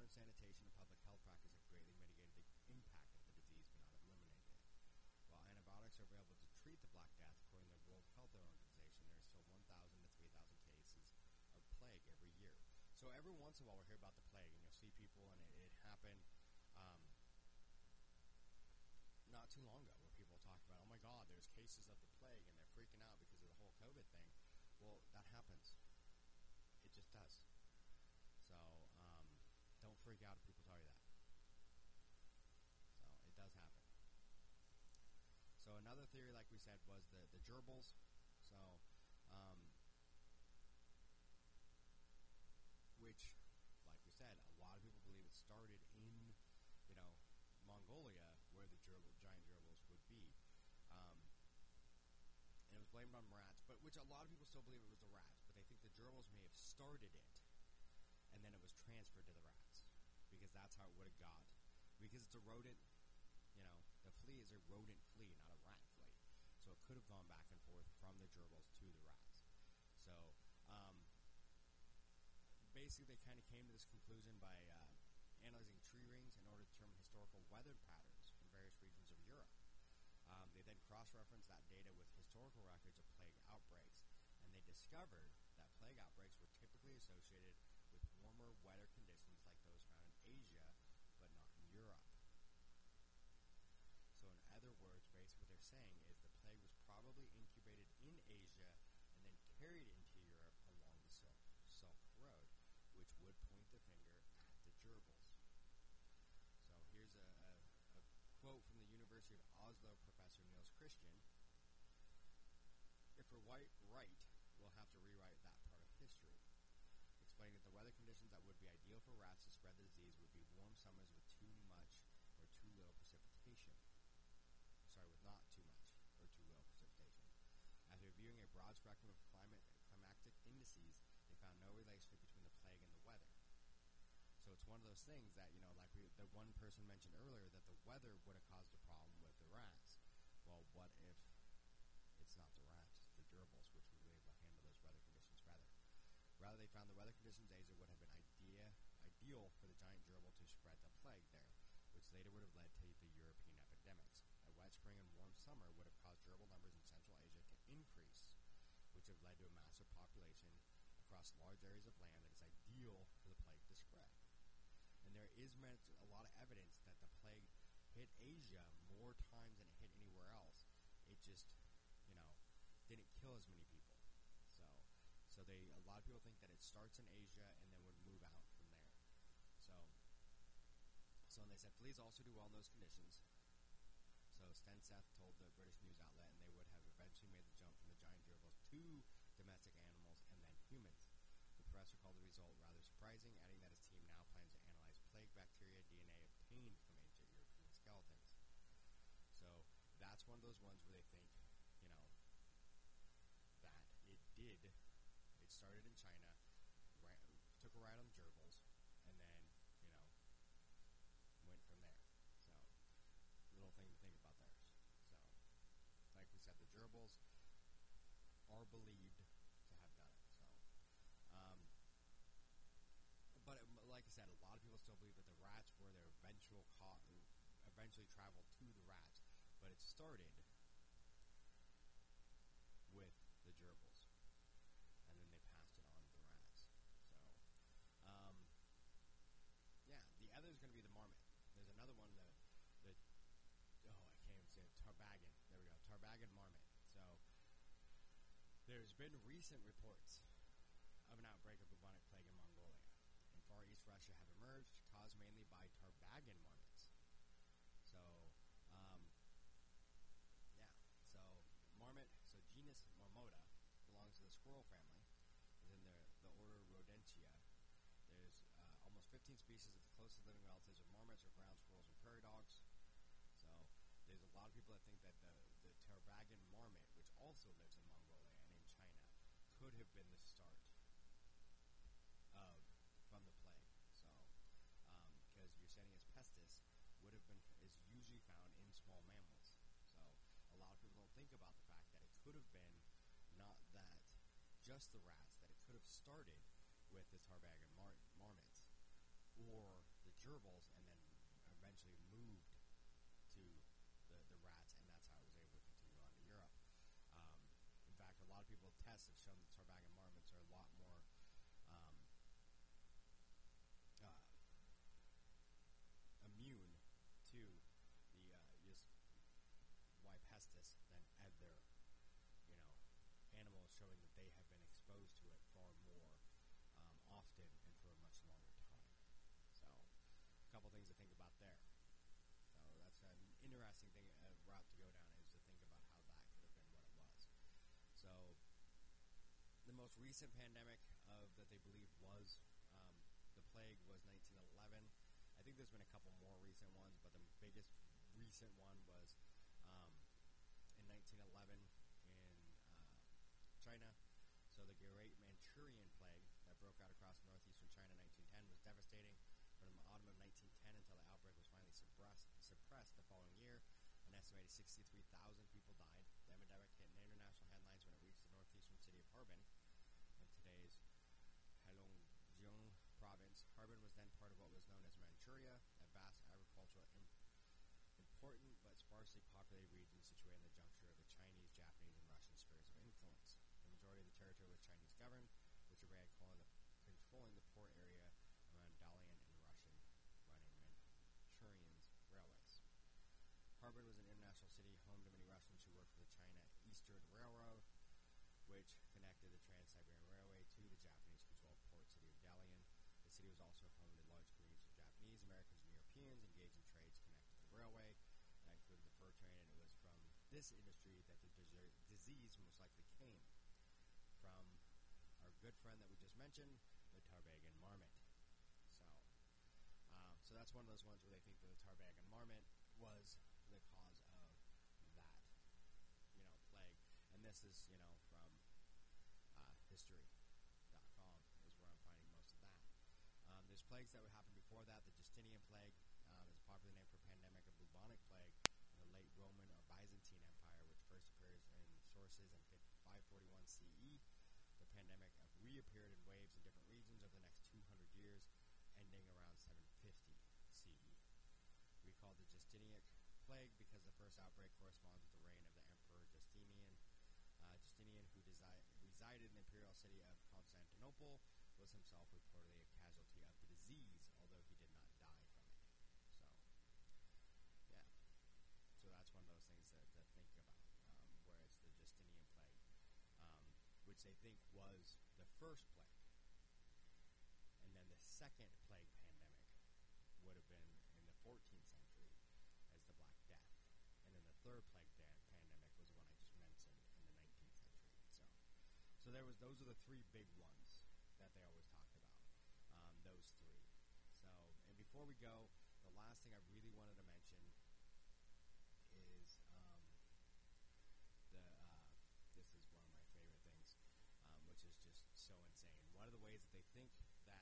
[0.00, 3.84] Modern sanitation and public health practice have greatly mitigated the impact of the disease but
[3.84, 4.48] not eliminated it.
[5.28, 8.96] While antibiotics are able to treat the Black Death, according to the World Health Organization,
[8.96, 11.04] there is still 1,000 to 3,000 cases
[11.52, 12.48] of plague every year.
[12.96, 15.28] So every once in a while, we'll hear about the plague, and you'll see people,
[15.28, 16.24] and it, it happened
[16.80, 16.96] um,
[19.28, 22.12] not too long ago, where people talk about, oh my God, there's cases of the
[22.16, 24.32] plague, and they're freaking out because of the whole COVID thing.
[24.80, 25.76] Well, that happens.
[26.88, 27.36] It just does.
[28.50, 28.56] So
[28.98, 29.14] um,
[29.78, 31.06] don't freak out if people tell you that.
[33.22, 33.78] So it does happen.
[35.62, 37.94] So another theory, like we said, was the the gerbils.
[38.50, 38.58] So,
[39.30, 39.70] um,
[42.98, 43.38] which,
[43.86, 46.34] like we said, a lot of people believe it started in,
[46.90, 47.14] you know,
[47.62, 50.26] Mongolia, where the gerbil, giant gerbils would be.
[50.90, 51.22] Um,
[52.66, 54.90] and it was blamed on rats, but which a lot of people still believe it
[54.90, 57.30] was the rats, but they think the gerbils may have started it,
[58.34, 59.39] and then it was transferred to the
[60.50, 61.38] because that's how it would have got.
[62.02, 62.74] Because it's a rodent,
[63.54, 66.10] you know, the flea is a rodent flea, not a rat flea,
[66.58, 69.30] so it could have gone back and forth from the gerbils to the rats.
[70.02, 70.10] So
[70.66, 71.06] um,
[72.74, 74.90] basically, they kind of came to this conclusion by uh,
[75.46, 79.54] analyzing tree rings in order to determine historical weather patterns in various regions of Europe.
[80.34, 84.02] Um, they then cross-referenced that data with historical records of plague outbreaks,
[84.42, 85.30] and they discovered
[85.62, 87.70] that plague outbreaks were typically associated with
[88.20, 90.60] warmer, wetter conditions like those found in Asia,
[91.20, 92.04] but not in Europe.
[94.20, 98.18] So, in other words, basically what they're saying is the plague was probably incubated in
[98.26, 98.66] Asia
[99.14, 101.38] and then carried into Europe along the Silk,
[101.70, 102.50] Silk Road,
[102.98, 104.18] which would point the finger
[104.50, 105.30] at the gerbils.
[106.66, 107.50] So here's a, a,
[108.26, 111.14] a quote from the University of Oslo professor Nils Christian.
[113.14, 114.16] If we're white, right,
[114.58, 116.34] we'll have to rewrite that part of history.
[117.20, 120.18] Explaining that the weather conditions that would be ideal for rats to spread the disease
[120.18, 121.94] would be warm summers with too much
[122.40, 123.72] or too little precipitation.
[124.92, 125.84] Sorry, with not too much
[126.20, 127.28] or too little precipitation.
[127.92, 129.58] After reviewing a broad spectrum of climate
[129.90, 133.34] climatic indices, they found no relationship between the plague and the weather.
[134.38, 137.18] So it's one of those things that, you know, like we, the one person mentioned
[137.18, 139.98] earlier, that the weather would have caused a problem with the rats.
[140.46, 141.18] Well, what if
[142.22, 145.42] it's not the rats, the gerbils, which would be able to handle those weather conditions
[145.42, 145.74] better?
[146.38, 148.78] Rather, they found the weather conditions Asia would have been idea,
[149.10, 151.58] ideal for the giant gerbil to spread the plague there,
[151.98, 154.22] which later would have led to the European epidemics.
[154.46, 157.58] A wet spring and warm summer would have caused gerbil numbers in Central Asia to
[158.00, 158.32] increase,
[158.96, 160.50] which have led to a massive population
[161.04, 164.08] across large areas of land that is ideal for the plague to spread.
[165.04, 167.50] And there is a lot of evidence that the plague
[167.92, 168.64] hit Asia
[168.96, 170.70] more times than it hit anywhere else.
[171.10, 171.50] It just,
[172.08, 172.30] you know,
[172.88, 173.96] didn't kill as many people.
[174.54, 174.62] So,
[175.34, 177.98] so they a lot of people think that it starts in Asia and then would
[178.06, 178.80] move out from there.
[179.58, 179.74] So,
[181.26, 183.20] so and they said fleas also do well in those conditions.
[184.40, 187.76] So Stenseth told the British news outlet, and they would have eventually made the jump
[187.82, 188.56] from the giant
[188.90, 189.06] to
[189.38, 191.14] domestic animals and then humans.
[191.54, 194.98] The professor called the result rather surprising, adding that his team now plans to analyze
[195.14, 198.34] plague bacteria DNA obtained from ancient European skeletons.
[199.30, 199.46] So
[200.02, 201.30] that's one of those ones where they think,
[201.78, 202.02] you know,
[203.62, 203.78] that
[204.10, 204.58] it did.
[205.38, 206.26] It started in China,
[206.98, 207.14] ran,
[207.62, 208.58] took a ride on gerbils,
[209.06, 209.38] and then,
[209.78, 210.02] you know,
[211.46, 211.94] went from there.
[212.42, 212.50] So,
[213.54, 214.58] little thing to think about there.
[216.10, 217.22] So, like we said, the gerbils
[218.70, 219.58] believed to have done.
[219.68, 219.76] So,
[221.34, 221.60] um,
[223.44, 225.90] but it, like I said, a lot of people still believe that the rats were
[225.90, 227.34] their eventual cause,
[227.66, 229.26] eventually traveled to the rats,
[229.60, 230.30] but it started
[232.94, 233.14] with
[233.46, 234.10] the gerbils,
[235.08, 236.30] and then they passed it on to the rats.
[236.54, 236.70] So,
[238.06, 238.36] um,
[239.86, 241.26] yeah, the other is going to be the marmot.
[241.54, 242.22] There's another one, the
[242.86, 242.92] the
[243.86, 245.30] oh, I can't even say it, tarbagan.
[245.50, 246.62] There we go, tarbagan marmot.
[246.94, 247.00] So,
[248.70, 250.22] there's been recent reports
[251.10, 252.86] of an outbreak of bubonic plague in Mongolia
[253.34, 256.94] and Far East Russia have emerged, caused mainly by tarbagan marmots.
[257.82, 257.98] So,
[258.70, 259.02] um,
[260.54, 260.70] yeah,
[261.02, 261.18] so
[261.82, 263.42] marmot, so genus Marmota
[263.90, 265.02] belongs to the squirrel family
[265.58, 267.26] within the, the order Rodentia.
[268.06, 271.90] There's uh, almost 15 species of the closest living relatives of marmots are ground squirrels
[271.90, 272.62] and prairie dogs.
[273.34, 273.50] So
[274.06, 277.74] there's a lot of people that think that the, the tarbagan marmot, which also lives
[277.74, 278.09] in Mongolia
[279.60, 280.56] could have been the start
[282.32, 282.56] of
[283.12, 283.68] from the plague.
[283.92, 284.08] So,
[284.88, 286.64] um, because Yersinia pestis
[287.04, 289.52] would have been is usually found in small mammals.
[290.48, 292.72] So, a lot of people don't think about the fact that it could have been
[293.36, 294.00] not that
[294.64, 296.40] just the rats, that it could have started
[296.88, 298.64] with the tarbagan mar- marmots
[299.36, 301.04] or the gerbils, and then
[301.52, 302.48] eventually moved
[303.36, 303.44] to
[304.08, 306.00] the, the rats, and that's how it was able to continue
[308.50, 311.00] people tests have shown that Tarbagan marmots are a lot more
[311.72, 311.96] um,
[314.04, 314.20] uh,
[316.20, 316.76] immune
[317.32, 317.40] to
[318.12, 318.28] the
[318.60, 318.76] uh,
[320.04, 320.20] Y.
[320.28, 321.56] pestis than other,
[322.44, 322.68] you know,
[323.40, 326.12] animals, showing that they have been exposed to it far more
[326.76, 328.84] um, often and for a much longer time.
[328.84, 331.56] So, a couple things to think about there.
[332.52, 335.72] So that's an interesting thing uh, route to go down is to think about how
[335.88, 337.24] that could have been what it was.
[337.96, 338.12] So
[339.68, 340.76] the most recent pandemic
[341.08, 342.36] of that they believe was
[342.68, 342.84] um,
[343.32, 344.76] the plague was 1911.
[344.76, 347.72] I think there's been a couple more recent ones, but the biggest
[348.12, 349.16] recent one was
[349.64, 349.88] um,
[350.76, 351.32] in 1911
[352.12, 352.20] in
[352.76, 353.00] uh,
[353.56, 353.96] China.
[354.52, 358.04] So the Great Manchurian Plague that broke out across northeastern China in
[358.36, 359.16] 1910 was devastating.
[359.56, 363.64] From the autumn of 1910 until the outbreak was finally suppressed, suppressed the following year,
[364.04, 365.08] an estimated 63,000
[365.48, 366.04] people died.
[366.28, 369.40] The epidemic hit international headlines when it reached the northeastern city of Harbin
[370.20, 370.76] in today's
[371.64, 373.42] Heilongjiang province.
[373.58, 377.10] Harbin was then part of what was known as Manchuria, a vast agricultural im-
[377.98, 382.38] important but sparsely populated region situated in the juncture of the Chinese, Japanese, and Russian
[382.38, 383.34] spheres of influence.
[383.66, 385.26] The majority of the territory was Chinese governed,
[385.66, 386.54] which began calling the,
[386.86, 388.06] controlling the port area
[388.54, 389.74] around Dalian and Russian
[390.30, 390.54] running
[391.18, 392.62] Manchurian's railways.
[393.58, 397.02] Harbin was an international city home to many Russians who worked for the China Eastern
[397.10, 397.58] Railroad,
[398.46, 402.62] which connected the Trans-Siberian Railway to the Japanese-controlled port city of Dalian.
[403.10, 406.66] The city was also home to large communities of Japanese, Americans, and Europeans engaged in
[406.66, 407.94] trades connected to the railway.
[408.42, 409.94] That included the fur trade, and it was from
[410.34, 411.54] this industry that the dis-
[411.86, 413.22] disease most likely came
[414.18, 414.58] from
[415.22, 416.58] our good friend that we just mentioned,
[416.90, 417.94] the Tarbagan marmot.
[418.58, 418.74] So,
[419.94, 422.42] um, so that's one of those ones where they think that the Tarbagan marmot
[422.82, 423.22] was
[423.54, 424.42] the cause of that,
[426.18, 426.74] you know, plague.
[427.14, 428.26] And this is, you know, from
[429.38, 430.50] uh, history.com
[430.98, 432.64] is where I'm finding most of that.
[433.28, 434.82] Um, there's plagues that would happen before that.
[434.82, 435.78] The Justinian plague
[436.10, 438.34] um, is a popular name for pandemic of bubonic plague
[438.74, 442.50] in the late Roman or Byzantine Empire, which first appears in sources in
[442.82, 444.02] 541 CE.
[444.58, 447.62] The pandemic uh, reappeared in waves in different regions over the next 200
[447.94, 448.26] years,
[448.74, 450.18] ending around 750
[450.50, 450.90] CE.
[451.86, 452.82] We call the Justinian
[453.22, 456.74] plague because the first outbreak corresponds with the reign of the Emperor Justinian.
[457.38, 461.22] Uh, Justinian, who desi- resided in the imperial city of Constantinople,
[461.62, 462.69] was himself reportedly a
[463.70, 465.38] disease, although he did not die from it.
[465.46, 465.54] So,
[466.90, 467.06] yeah.
[468.82, 470.50] So that's one of those things that, to think about,
[470.90, 472.26] um, where it's the Justinian plague,
[473.22, 473.46] um,
[473.86, 476.02] which they think was the first plague.
[477.62, 479.46] And then the second plague pandemic
[480.26, 480.66] would have been
[480.98, 482.18] in the 14th century
[482.74, 483.46] as the Black Death.
[484.10, 487.38] And then the third plague pandemic was the one I just mentioned in the 19th
[487.38, 487.78] century.
[488.10, 488.26] So,
[489.06, 490.82] so there was those are the three big ones
[491.20, 492.10] that they always talked about.
[492.74, 493.52] Um, those three.
[494.20, 494.28] So,
[494.68, 495.48] and before we go,
[495.88, 497.40] the last thing I really wanted to mention
[498.92, 499.80] is um,
[501.32, 503.80] the uh, this is one of my favorite things,
[504.28, 505.80] um, which is just so insane.
[505.96, 506.92] One of the ways that they think
[507.24, 507.40] that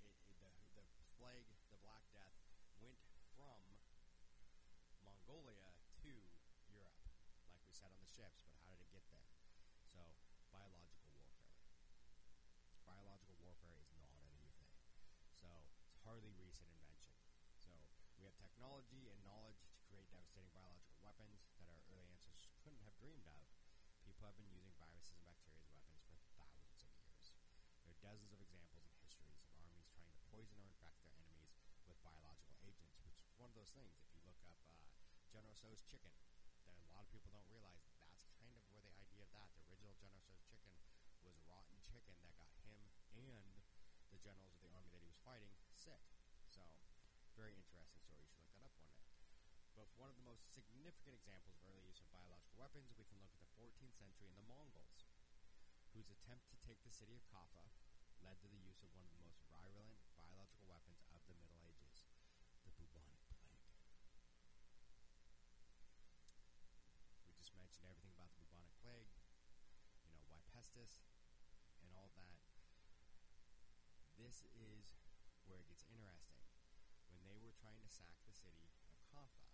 [0.00, 2.32] it, it, the the plague, the Black Death,
[2.80, 2.96] went
[3.36, 3.60] from
[5.04, 5.68] Mongolia
[6.08, 6.12] to
[6.72, 7.04] Europe,
[7.52, 8.48] like we said on the ships.
[8.48, 9.28] But how did it get there?
[9.92, 10.00] So
[10.48, 11.52] biological warfare.
[12.88, 14.72] Biological warfare is not a new thing.
[15.36, 17.14] So it's hardly recent invention.
[17.62, 17.70] So
[18.18, 22.80] we have technology and knowledge to create devastating biological weapons that our early ancestors couldn't
[22.80, 23.44] have dreamed of.
[24.08, 27.36] People have been using viruses and bacteria as weapons for thousands of years.
[27.84, 31.12] There are dozens of examples in histories of armies trying to poison or infect their
[31.20, 34.00] enemies with biological agents, which is one of those things.
[34.00, 34.80] If you look up uh,
[35.28, 36.16] General Tso's chicken,
[36.64, 39.52] that a lot of people don't realize that's kind of where the idea of that,
[39.60, 40.72] the original General Tso's chicken,
[41.20, 42.80] was rotten chicken that got him
[43.12, 43.60] and
[44.08, 46.00] the generals of the army that he was fighting sick.
[47.38, 48.18] Very interesting story.
[48.18, 49.14] You should look that up one day.
[49.78, 53.22] But one of the most significant examples of early use of biological weapons, we can
[53.22, 55.06] look at the 14th century and the Mongols,
[55.94, 57.70] whose attempt to take the city of Kaffa
[58.26, 61.62] led to the use of one of the most virulent biological weapons of the Middle
[61.62, 62.10] Ages,
[62.66, 63.70] the bubonic plague.
[67.22, 69.14] We just mentioned everything about the bubonic plague,
[70.02, 70.42] you know, Y.
[70.50, 71.06] pestis,
[71.86, 72.42] and all that.
[74.18, 74.98] This is
[75.46, 76.27] where it gets interesting
[77.42, 78.72] were trying to sack the city of
[79.12, 79.46] Kaffa,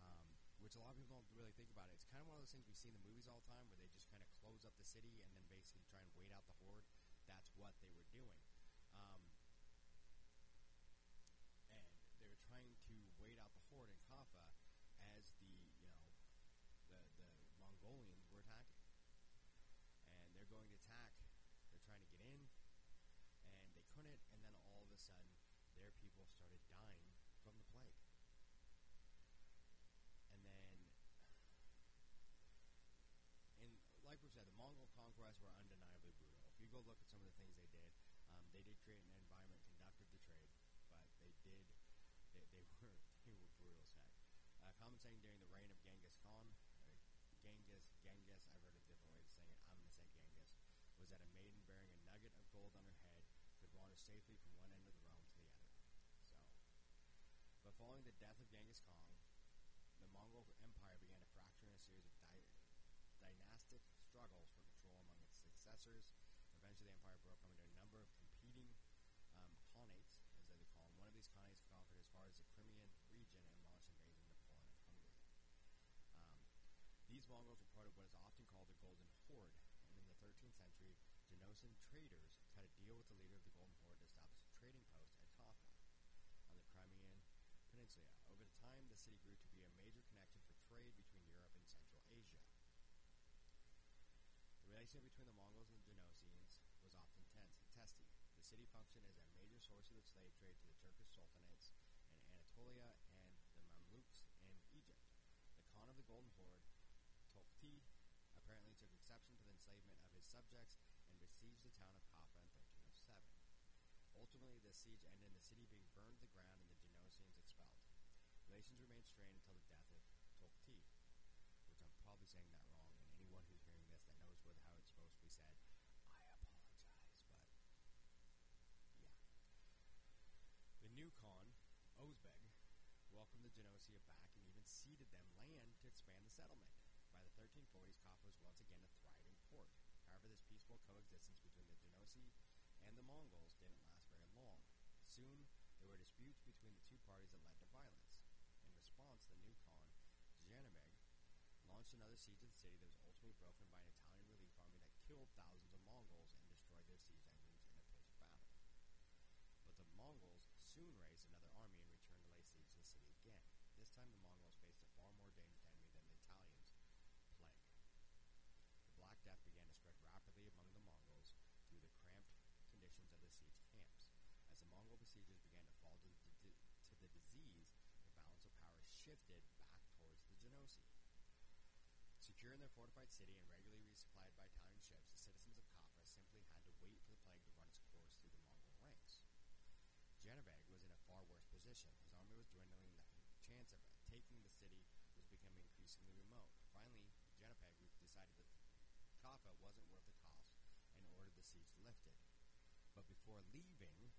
[0.00, 0.28] um,
[0.60, 1.88] which a lot of people don't really think about.
[1.92, 2.00] It.
[2.00, 3.64] It's kind of one of those things we see in the movies all the time
[3.72, 6.28] where they just kind of close up the city and then basically try and wait
[6.32, 6.84] out the horde.
[7.24, 8.36] That's what they were doing.
[8.98, 9.22] Um,
[11.72, 11.86] and
[12.20, 14.44] they were trying to wait out the horde in Kaffa
[15.16, 16.04] as the, you know,
[16.92, 17.00] the,
[17.56, 18.84] the Mongolians were attacking.
[20.10, 21.16] And they're going to attack.
[21.72, 22.44] They're trying to get in.
[23.48, 24.20] And they couldn't.
[24.34, 25.39] And then all of a sudden,
[25.80, 27.08] their people started dying
[27.40, 27.96] from the plague.
[30.28, 30.68] And then,
[33.64, 33.72] and
[34.04, 36.44] like we said, the Mongol conquests were undeniably brutal.
[36.52, 37.88] If you go look at some of the things they did,
[38.28, 40.52] um, they did create an environment, conducted to trade,
[40.92, 41.64] but they did,
[42.36, 44.12] they, they were they were brutal as heck.
[44.68, 46.44] Uh, commenting during the reign of Genghis Khan,
[46.92, 47.00] uh,
[47.40, 49.64] Genghis, Genghis, I've heard of different ways of saying it.
[49.72, 50.52] I'm going to say Genghis,
[51.00, 53.24] was that a maiden bearing a nugget of gold on her head
[53.64, 54.89] could wander safely from one end
[57.80, 59.08] following the death of Genghis Khan,
[59.96, 62.52] the Mongol Empire began to fracture in a series of di-
[63.24, 66.04] dynastic struggles for control among its successors.
[66.60, 68.68] Eventually, the empire broke up into a number of competing
[69.32, 70.12] um, khanates,
[70.44, 71.00] as they call them.
[71.00, 74.44] One of these khanates conquered as far as the Crimean region and launched invasions of
[74.44, 75.16] Poland and Hungary.
[76.20, 76.36] Um,
[77.08, 79.56] these Mongols were part of what is often called the Golden Horde,
[79.96, 81.00] and in the 13th century,
[81.32, 84.52] Genoesian traders cut a deal with the leader of the Golden Horde to establish a
[84.60, 85.64] trading post at Kaffa
[86.44, 87.00] on the Crimean
[88.30, 91.66] Over time, the city grew to be a major connection for trade between Europe and
[91.66, 92.38] Central Asia.
[94.62, 98.06] The relationship between the Mongols and the Genosians was often tense and testy.
[98.38, 101.74] The city functioned as a major source of the slave trade to the Turkish sultanates
[102.22, 105.02] in Anatolia and the Mamluks in Egypt.
[105.58, 106.62] The Khan of the Golden Horde,
[107.34, 107.82] Topti,
[108.38, 110.78] apparently took exception to the enslavement of his subjects
[111.10, 113.18] and besieged the town of Kaffa in 1307.
[114.14, 117.34] Ultimately, the siege ended in the city being burned to the ground and the Genosians
[117.34, 117.80] expelled.
[118.50, 120.74] Relations remained strained until the death of Topti,
[121.70, 124.74] which I'm probably saying that wrong, and anyone who's hearing this that knows what, how
[124.74, 125.54] it's supposed to be said,
[125.94, 126.82] I apologize, but
[127.30, 127.46] yeah.
[130.82, 131.54] The new Khan,
[132.02, 132.50] Ozbeg,
[133.14, 136.74] welcomed the Genosia back and even ceded them land to expand the settlement.
[137.14, 139.70] By the 1340s, Kaffa was once again a thriving port.
[140.10, 142.26] However, this peaceful coexistence between the Genosi
[142.82, 144.58] and the Mongols didn't last very long.
[145.06, 145.46] Soon,
[145.82, 148.18] there were disputes between the two parties that led to violence.
[148.68, 149.88] In response, the new Khan,
[150.44, 150.92] Janabeg,
[151.80, 154.84] launched another siege of the city that was ultimately broken by an Italian relief army
[154.84, 158.20] that killed thousands of Mongols and destroyed their siege engines in a pitched battle.
[159.64, 163.08] But the Mongols soon raised another army and returned to lay siege to the city
[163.16, 163.40] again.
[163.80, 167.56] This time, the Mongols faced a far more dangerous enemy than the Italians plague.
[168.84, 171.32] The Black Death began to spread rapidly among the Mongols
[171.64, 172.36] through the cramped
[172.68, 174.04] conditions of the siege camps.
[174.52, 176.12] As the Mongol besiegers began to fall to
[176.44, 177.72] the, to the disease,
[178.04, 180.84] the balance of power shifted back towards the Genosi.
[182.40, 186.00] Secure in their fortified city and regularly resupplied by Italian ships, the citizens of Kaffa
[186.00, 189.20] simply had to wait for the plague to run its course through the Mongol ranks.
[190.24, 191.92] Janabeg was in a far worse position.
[192.00, 194.80] His army was dwindling, and the chance of taking the city
[195.20, 196.48] was becoming increasingly remote.
[196.72, 198.48] Finally, Janabeg decided
[199.04, 200.56] that Kaffa wasn't worth the cost
[200.96, 202.16] and ordered the siege lifted.
[202.96, 204.16] But before leaving,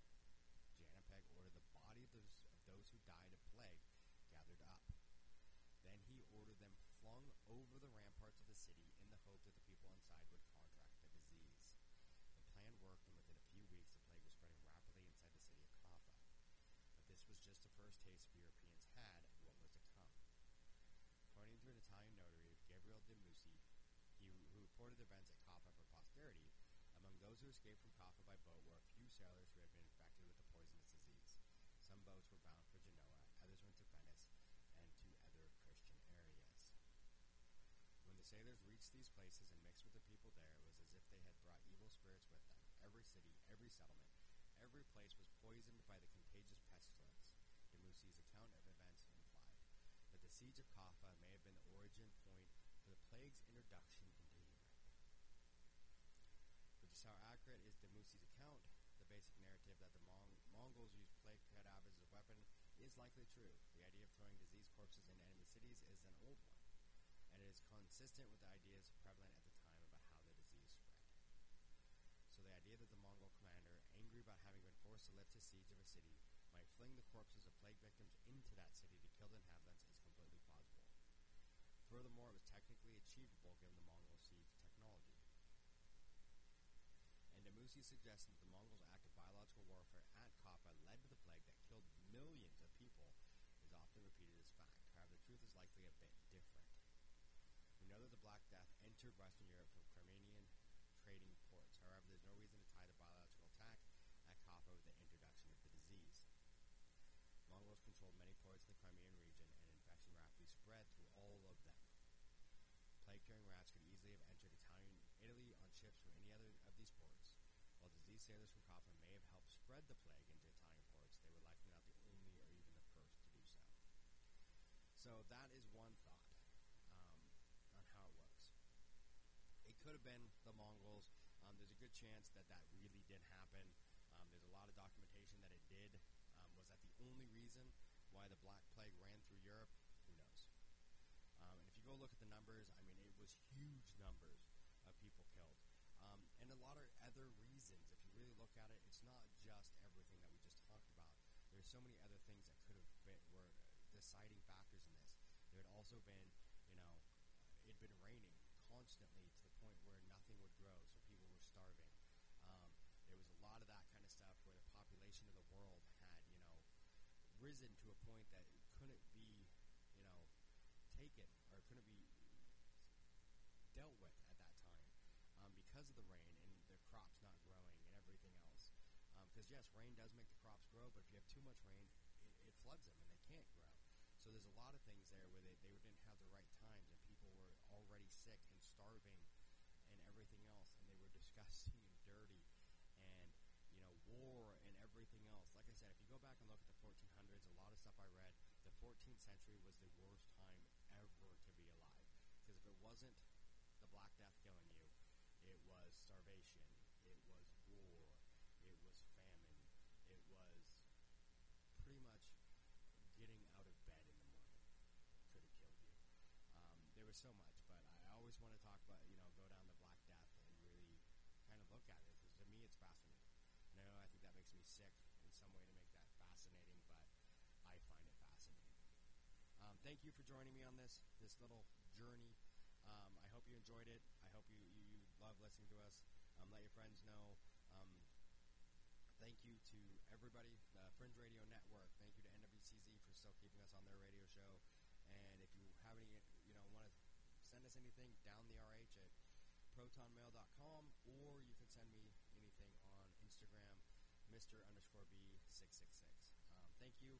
[0.78, 3.82] Janabeg ordered the body of those, of those who died of plague
[4.30, 4.86] gathered up.
[5.82, 6.62] Then he ordered
[7.12, 10.48] flung over the ramparts of the city in the hope that the people inside would
[10.48, 11.60] contract the disease.
[12.40, 15.44] The plan worked, and within a few weeks, the plague was spreading rapidly inside the
[15.44, 16.40] city of Kaffa.
[16.96, 20.08] But this was just the first taste Europeans had of what was to come.
[21.28, 23.60] According to an Italian notary, Gabriel de Musi,
[24.16, 26.48] he, who reported the events at Kaffa for posterity,
[26.96, 29.84] among those who escaped from Kaffa by boat were a few sailors who had been
[29.84, 31.36] infected with the poisonous disease.
[31.76, 34.32] Some boats were bound for Genoa, others went to Venice
[34.80, 35.52] and to other
[35.84, 36.72] Christian areas.
[38.02, 40.88] When the sailors reached these places and mixed with the people there, it was as
[40.96, 42.56] if they had brought evil spirits with them.
[42.80, 44.16] Every city, every settlement,
[44.56, 47.28] every place was poisoned by the contagious pestilence.
[47.68, 49.52] De Musi's account of events implied
[50.08, 52.48] that the siege of Kaffa may have been the origin point
[52.80, 54.64] for the plague's introduction into Europe.
[56.80, 58.64] But just how accurate is de Musi's account,
[58.96, 62.40] the basic narrative that the Mong- Mongols used plague cadavers as a weapon
[62.80, 63.52] is likely true.
[63.76, 66.51] The idea of throwing diseased corpses into enemy cities is an old one,
[67.52, 70.72] is consistent with the ideas prevalent at the time about how the disease spread.
[72.32, 75.44] So the idea that the Mongol commander, angry about having been forced to lift his
[75.44, 76.16] siege of a city,
[76.56, 80.00] might fling the corpses of plague victims into that city to kill the inhabitants is
[80.00, 80.88] completely plausible.
[81.92, 85.20] Furthermore, it was technically achievable given the Mongol siege technology.
[87.36, 91.12] And de Mussi suggests that the Mongols' act of biological warfare at Kaffa led to
[91.12, 93.12] the plague that killed millions of people
[93.60, 94.80] is often repeated as fact.
[94.88, 96.64] However, the truth is likely a bit different.
[97.80, 98.72] We know that the Black Death
[99.02, 100.46] entered Western Europe from Crimean
[101.02, 101.74] trading ports.
[101.82, 103.82] However, there's no reason to tie the biological attack
[104.30, 106.22] at Kaffa with the introduction of the disease.
[107.50, 111.42] Mongols controlled many ports in the Crimean region, and infection rapidly spread through all of
[111.42, 111.58] them.
[113.02, 116.94] Plague-carrying rats could easily have entered Italian Italy on ships from any other of these
[116.94, 117.34] ports.
[117.82, 121.34] While diseased sailors from Kaffa may have helped spread the plague into Italian ports, they
[121.34, 123.58] were likely not the only or even the first to do so.
[124.94, 126.11] So that is one thought
[129.92, 131.04] could have been the Mongols.
[131.44, 133.60] Um, there's a good chance that that really did happen.
[134.16, 135.92] Um, there's a lot of documentation that it did.
[136.40, 137.60] Um, was that the only reason
[138.08, 139.68] why the Black Plague ran through Europe?
[140.08, 140.48] Who knows?
[141.44, 144.48] Um, and if you go look at the numbers, I mean, it was huge numbers
[144.88, 145.60] of people killed.
[146.00, 149.20] Um, and a lot of other reasons, if you really look at it, it's not
[149.44, 151.12] just everything that we just talked about.
[151.52, 153.44] There's so many other things that could have been, were
[153.92, 155.20] deciding factors in this.
[155.52, 156.31] There had also been
[160.42, 161.86] would grow, so people were starving.
[162.42, 162.66] Um,
[163.06, 165.78] there was a lot of that kind of stuff where the population of the world
[165.94, 166.58] had, you know,
[167.38, 169.46] risen to a point that it couldn't be,
[169.98, 170.26] you know,
[170.98, 172.06] taken or couldn't be
[173.78, 174.82] dealt with at that time
[175.38, 178.74] um, because of the rain and the crops not growing and everything else.
[179.32, 181.88] Because yes, rain does make the crops grow, but if you have too much rain,
[181.88, 183.70] it, it floods them and they can't grow.
[184.20, 186.86] So there's a lot of things there where they, they didn't have the right times
[186.94, 189.18] and people were already sick and starving
[189.90, 192.46] and everything else, and they were disgusting and dirty
[193.02, 193.34] and
[193.74, 195.50] you know war and everything else.
[195.58, 197.81] Like I said, if you go back and look at the 1400s, a lot of
[197.92, 198.32] stuff I read,
[198.64, 200.64] the 14th century was the worst time
[200.96, 201.12] ever
[201.44, 202.00] to be alive.
[202.40, 203.12] Because if it wasn't
[203.84, 204.88] the Black Death killing you,
[205.44, 206.64] it was starvation,
[206.96, 207.20] it was
[207.68, 208.08] war,
[208.56, 208.80] it was
[209.12, 209.60] famine,
[210.08, 210.64] it was
[211.76, 212.24] pretty much
[213.18, 214.40] getting out of bed in the morning
[215.04, 215.68] could have killed you.
[216.56, 219.44] Um, there was so much, but I always want to talk about, you know, go
[219.48, 220.96] down the Black Death and really
[221.44, 223.36] kind of look at it because to me it's fascinating.
[223.72, 224.92] I know I think that makes me sick
[225.24, 226.80] in some way to make that fascinating,
[227.64, 228.76] but I find it fascinating.
[229.62, 232.38] Um, thank you for joining me on this this little journey.
[232.86, 234.02] Um, I hope you enjoyed it.
[234.22, 235.98] I hope you, you, you love listening to us.
[236.38, 237.34] Um, let your friends know.
[237.74, 237.90] Um,
[239.18, 239.78] thank you to
[240.14, 241.90] everybody, the Fringe Radio Network.
[241.98, 244.54] Thank you to NWCZ for still keeping us on their radio show.
[245.10, 246.94] And if you have any, you know, want to
[247.50, 249.10] send us anything, down the RH at
[249.74, 253.74] protonmail.com, or you can send me anything on Instagram,
[254.30, 254.62] Mr.
[254.70, 255.82] underscore B666.
[256.54, 257.18] Um, thank you.